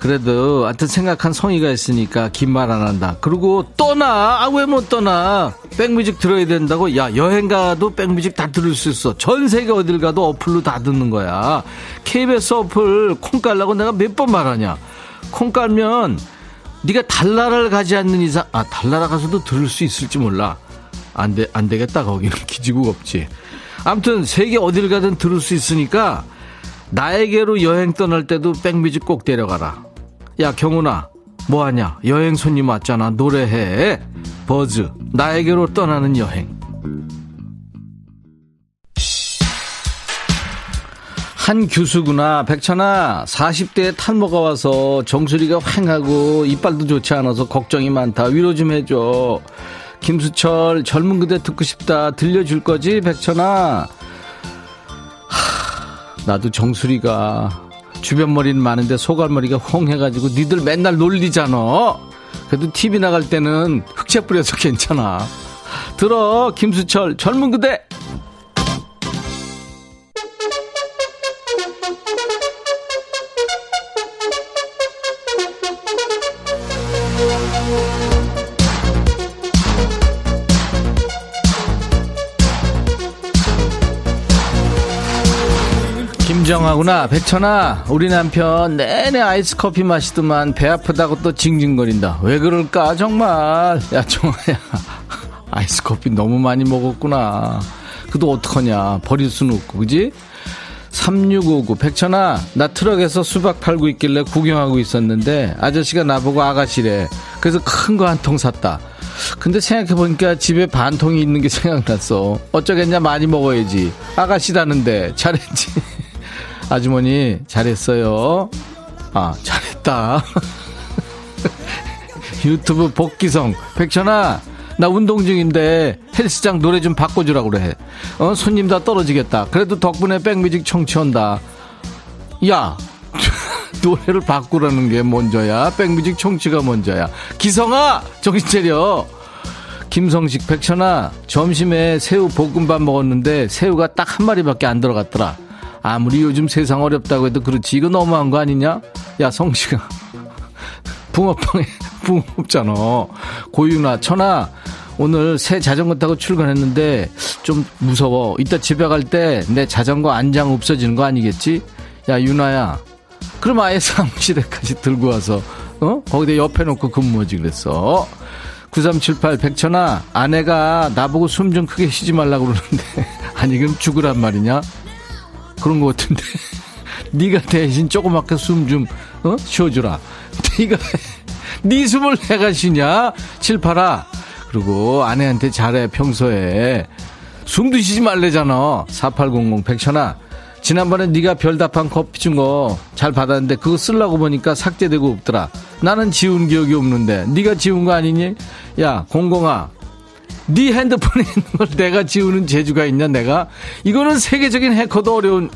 [0.00, 3.16] 그래도 하여튼 생각한 성의가 있으니까 긴 말 안 한다.
[3.20, 4.42] 그리고 떠나.
[4.42, 5.54] 아, 왜 못 떠나?
[5.76, 6.96] 백뮤직 들어야 된다고?
[6.96, 9.16] 야, 여행 가도 백뮤직 다 들을 수 있어.
[9.18, 11.62] 전 세계 어딜 가도 어플로 다 듣는 거야.
[12.04, 14.78] KBS 어플 콩 깔라고 내가 몇 번 말하냐?
[15.30, 16.18] 콩 깔면
[16.82, 20.56] 네가 달나라를 가지 않는 이상 아, 달나라 가서도 들을 수 있을지 몰라.
[21.12, 22.04] 안 돼, 안 되겠다.
[22.04, 23.28] 거기는 기지국 없지.
[23.84, 26.24] 아무튼 세계 어딜 가든 들을 수 있으니까
[26.90, 29.89] 나에게로 여행 떠날 때도 백뮤직 꼭 데려가라.
[30.38, 31.08] 야 경훈아
[31.48, 31.98] 뭐하냐?
[32.04, 33.10] 여행 손님 왔잖아.
[33.10, 34.00] 노래해.
[34.46, 36.60] 버즈 나에게로 떠나는 여행.
[41.36, 43.24] 한 교수구나 백천아.
[43.26, 48.24] 40대에 탈모가 와서 정수리가 휑하고 이빨도 좋지 않아서 걱정이 많다.
[48.26, 49.40] 위로 좀 해줘.
[50.00, 52.12] 김수철 젊은 그대 듣고 싶다.
[52.12, 53.86] 들려줄 거지 백천아?
[55.28, 57.69] 하, 나도 정수리가
[58.00, 61.96] 주변 머리는 많은데 소갈머리가 홍해가지고 니들 맨날 놀리잖아.
[62.48, 65.20] 그래도 TV 나갈 때는 흑채 뿌려서 괜찮아.
[65.96, 67.82] 들어 김수철 젊은 그대
[86.60, 87.06] 김정하구나.
[87.06, 92.20] 백천아 우리 남편 내내 아이스 커피 마시더만 배 아프다고 또 징징거린다.
[92.22, 93.80] 왜 그럴까 정말?
[93.94, 94.58] 야 정아야.
[95.50, 97.60] 아이스 커피 너무 많이 먹었구나.
[98.10, 99.00] 그도 어떡하냐.
[99.04, 100.12] 버릴 수는 없고 그지?
[100.90, 107.08] 3659 백천아 나 트럭에서 수박 팔고 있길래 구경하고 있었는데 아저씨가 나보고 아가씨래.
[107.40, 108.78] 그래서 큰 거 한 통 샀다.
[109.38, 112.38] 근데 생각해보니까 집에 반 통이 있는 게 생각났어.
[112.52, 113.92] 어쩌겠냐 많이 먹어야지.
[114.16, 115.68] 아가씨라는데 잘했지
[116.70, 118.48] 아주머니 잘했어요.
[119.12, 120.24] 아 잘했다.
[122.44, 124.40] 유튜브 복귀성 백천아
[124.78, 127.74] 나 운동 중인데 헬스장 노래 좀 바꿔주라고 그래.
[128.18, 129.46] 어 손님 다 떨어지겠다.
[129.50, 131.40] 그래도 덕분에 백뮤직 청취한다.
[132.48, 132.76] 야
[133.82, 135.72] 노래를 바꾸라는 게 먼저야.
[135.76, 137.08] 백뮤직 청취가 먼저야.
[137.38, 139.06] 기성아 정신 차려.
[139.90, 145.36] 김성식 백천아 점심에 새우 볶음밥 먹었는데 새우가 딱 한 마리밖에 안 들어갔더라.
[145.82, 148.80] 아무리 요즘 세상 어렵다고 해도 그렇지 이거 너무한 거 아니냐?
[149.20, 149.88] 야 성씨가
[151.12, 151.66] 붕어빵에
[152.04, 152.72] 붕어 없잖아
[153.52, 154.50] 고윤아 천아
[154.98, 157.10] 오늘 새 자전거 타고 출근했는데
[157.42, 161.62] 좀 무서워 이따 집에 갈 때 내 자전거 안장 없어지는 거 아니겠지?
[162.08, 162.78] 야 윤아야
[163.40, 165.40] 그럼 아예 사무실에까지 들고 와서
[165.80, 166.02] 어?
[166.10, 168.06] 거기다 옆에 놓고 근무하지 그랬어
[168.70, 174.60] 9378 백천아 아내가 나보고 숨 좀 크게 쉬지 말라고 그러는데 아니 그럼 죽으란 말이냐
[175.60, 176.22] 그런 것 같은데.
[177.12, 178.86] 네가 대신 조그맣게 숨 좀
[179.22, 179.36] 어?
[179.38, 179.98] 쉬어주라.
[180.58, 180.76] 네가
[181.62, 183.12] 네 숨을 내가 쉬냐?
[183.40, 184.06] 칠팔아.
[184.50, 186.86] 그리고 아내한테 잘해 평소에.
[187.44, 188.84] 숨도 쉬지 말래잖아.
[188.88, 190.16] 4800 백천아.
[190.62, 195.48] 지난번에 네가 별답한 커피 준 거 잘 받았는데 그거 쓰려고 보니까 삭제되고 없더라.
[195.80, 197.26] 나는 지운 기억이 없는데.
[197.28, 198.34] 네가 지운 거 아니니?
[198.80, 199.70] 야 공공아
[200.54, 203.48] 네 핸드폰에 있는 걸 내가 지우는 재주가 있냐 내가?
[203.84, 205.50] 이거는 세계적인 해커도 어려운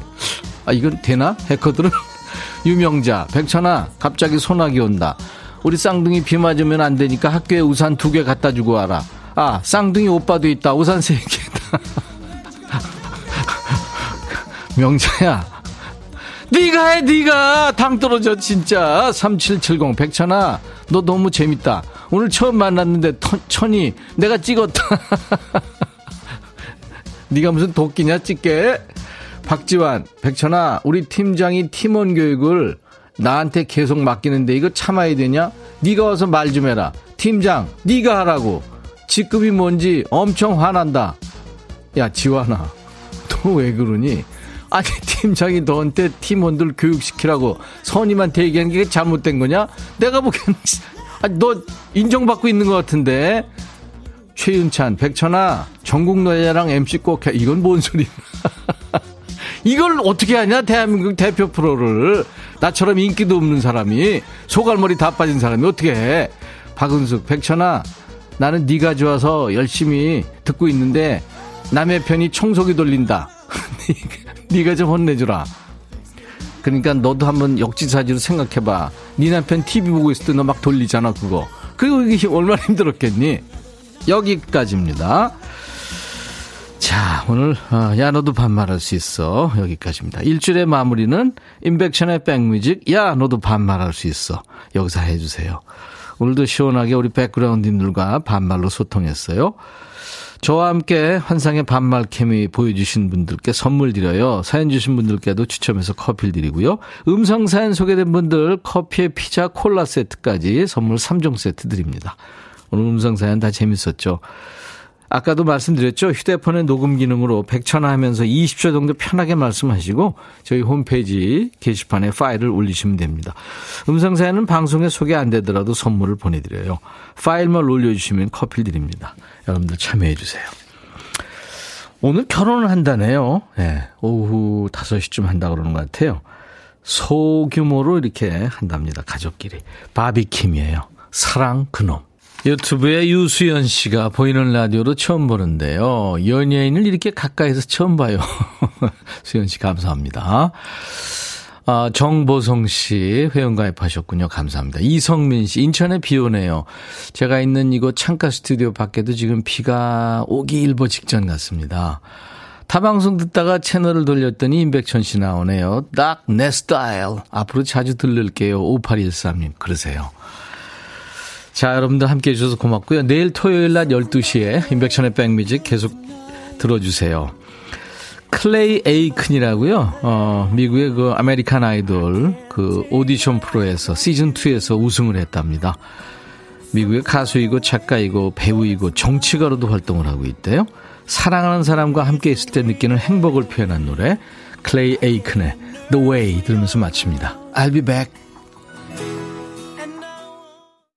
[0.66, 1.36] 아 이건 되나?
[1.50, 1.90] 해커들은?
[2.66, 5.16] 유명자 백천아 갑자기 소나기 온다.
[5.62, 9.02] 우리 쌍둥이 비 맞으면 안 되니까 학교에 우산 두 개 갖다 주고 와라.
[9.34, 10.74] 아 쌍둥이 오빠도 있다.
[10.74, 11.78] 우산 세 개다.
[14.76, 15.44] 명자야.
[16.50, 17.72] 네가 해 네가.
[17.72, 19.10] 당 떨어져 진짜.
[19.12, 21.82] 3770 백천아 너 너무 재밌다
[22.14, 24.84] 오늘 처음 만났는데 터, 천이 내가 찍었다.
[27.28, 28.80] 네가 무슨 도끼냐 찍게?
[29.44, 32.78] 박지환, 백천아, 우리 팀장이 팀원 교육을
[33.18, 35.50] 나한테 계속 맡기는데 이거 참아야 되냐?
[35.80, 36.92] 네가 와서 말 좀 해라.
[37.16, 38.62] 팀장, 네가 하라고.
[39.08, 41.16] 직급이 뭔지 엄청 화난다.
[41.96, 42.70] 야, 지환아,
[43.28, 44.24] 너 왜 그러니?
[44.70, 49.66] 아니, 팀장이 너한테 팀원들 교육시키라고 선임한테 얘기한 게 잘못된 거냐?
[49.98, 50.54] 내가 보기엔
[51.22, 51.62] 아니, 너
[51.94, 53.48] 인정받고 있는 것 같은데.
[54.34, 57.32] 최윤찬, 백천아, 전국 노래자랑 MC 꼭 해.
[57.34, 58.08] 이건 뭔 소리야.
[59.64, 60.62] 이걸 어떻게 하냐?
[60.62, 62.24] 대한민국 대표 프로를.
[62.60, 66.30] 나처럼 인기도 없는 사람이, 소갈머리 다 빠진 사람이 어떻게 해?
[66.74, 67.82] 박은숙, 백천아,
[68.38, 71.22] 나는 네가 좋아서 열심히 듣고 있는데,
[71.70, 73.28] 남의 편이 청소기 돌린다.
[74.50, 75.44] 네가 좀 혼내주라.
[76.64, 78.90] 그러니까 너도 한번 역지사지로 생각해봐.
[79.16, 81.46] 네 남편 TV 보고 있을 때 너 막 돌리잖아 그거.
[81.76, 83.38] 그리고 이게 얼마나 힘들었겠니?
[84.08, 85.32] 여기까지입니다.
[86.78, 89.52] 자, 오늘, 어, 야, 너도 반말할 수 있어.
[89.56, 90.20] 여기까지입니다.
[90.22, 94.42] 일주일의 마무리는 인백션의 백뮤직, 야, 너도 반말할 수 있어.
[94.74, 95.60] 여기서 해주세요.
[96.18, 99.54] 오늘도 시원하게 우리 백그라운드님들과 반말로 소통했어요.
[100.44, 104.42] 저와 함께 환상의 반말 케미 보여주신 분들께 선물 드려요.
[104.44, 106.80] 사연 주신 분들께도 추첨해서 커피를 드리고요.
[107.08, 112.18] 음성 사연 소개된 분들 커피에 피자 콜라 세트까지 선물 3종 세트 드립니다.
[112.70, 114.20] 오늘 음성 사연 다 재밌었죠?
[115.14, 116.10] 아까도 말씀드렸죠.
[116.10, 123.32] 휴대폰의 녹음 기능으로 100초나 하면서 20초 정도 편하게 말씀하시고 저희 홈페이지 게시판에 파일을 올리시면 됩니다.
[123.88, 126.80] 음성 사연은 방송에 소개 안 되더라도 선물을 보내드려요.
[127.22, 129.14] 파일만 올려주시면 커피 드립니다.
[129.46, 130.42] 여러분들 참여해 주세요.
[132.00, 133.42] 오늘 결혼을 한다네요.
[133.56, 136.22] 네, 오후 5시쯤 한다 그러는 것 같아요.
[136.82, 139.02] 소규모로 이렇게 한답니다.
[139.02, 139.60] 가족끼리.
[139.94, 140.88] 바비킴이에요.
[141.12, 142.00] 사랑 그놈.
[142.46, 146.16] 유튜브에 유수연 씨가 보이는 라디오로 처음 보는데요.
[146.26, 148.18] 연예인을 이렇게 가까이서 처음 봐요.
[149.24, 150.52] 수연 씨 감사합니다.
[151.66, 154.28] 아, 정보성 씨 회원 가입하셨군요.
[154.28, 154.80] 감사합니다.
[154.82, 156.64] 이성민 씨 인천에 비 오네요.
[157.14, 162.00] 제가 있는 이곳 창가 스튜디오 밖에도 지금 비가 오기 일보 직전 같습니다.
[162.66, 165.86] 타방송 듣다가 채널을 돌렸더니 임백천 씨 나오네요.
[165.96, 167.16] 딱 내 스타일.
[167.30, 168.60] 앞으로 자주 들를게요.
[168.60, 169.52] 5813님.
[169.58, 170.10] 그러세요.
[171.54, 173.02] 자, 여러분들 함께 해주셔서 고맙고요.
[173.02, 175.94] 내일 토요일 낮 12시에 임백천의 백뮤직 계속
[176.58, 177.30] 들어주세요.
[178.30, 180.00] 클레이 에이큰이라고요.
[180.02, 185.76] 어, 미국의 그 아메리칸 아이돌 그 오디션 프로에서 시즌 2에서 우승을 했답니다.
[186.72, 190.66] 미국의 가수이고 작가이고 배우이고 정치가로도 활동을 하고 있대요.
[191.06, 194.18] 사랑하는 사람과 함께 있을 때 느끼는 행복을 표현한 노래
[194.62, 195.56] 클레이 에이큰의
[195.92, 197.38] The Way 들으면서 마칩니다.
[197.54, 198.23] I'll be back.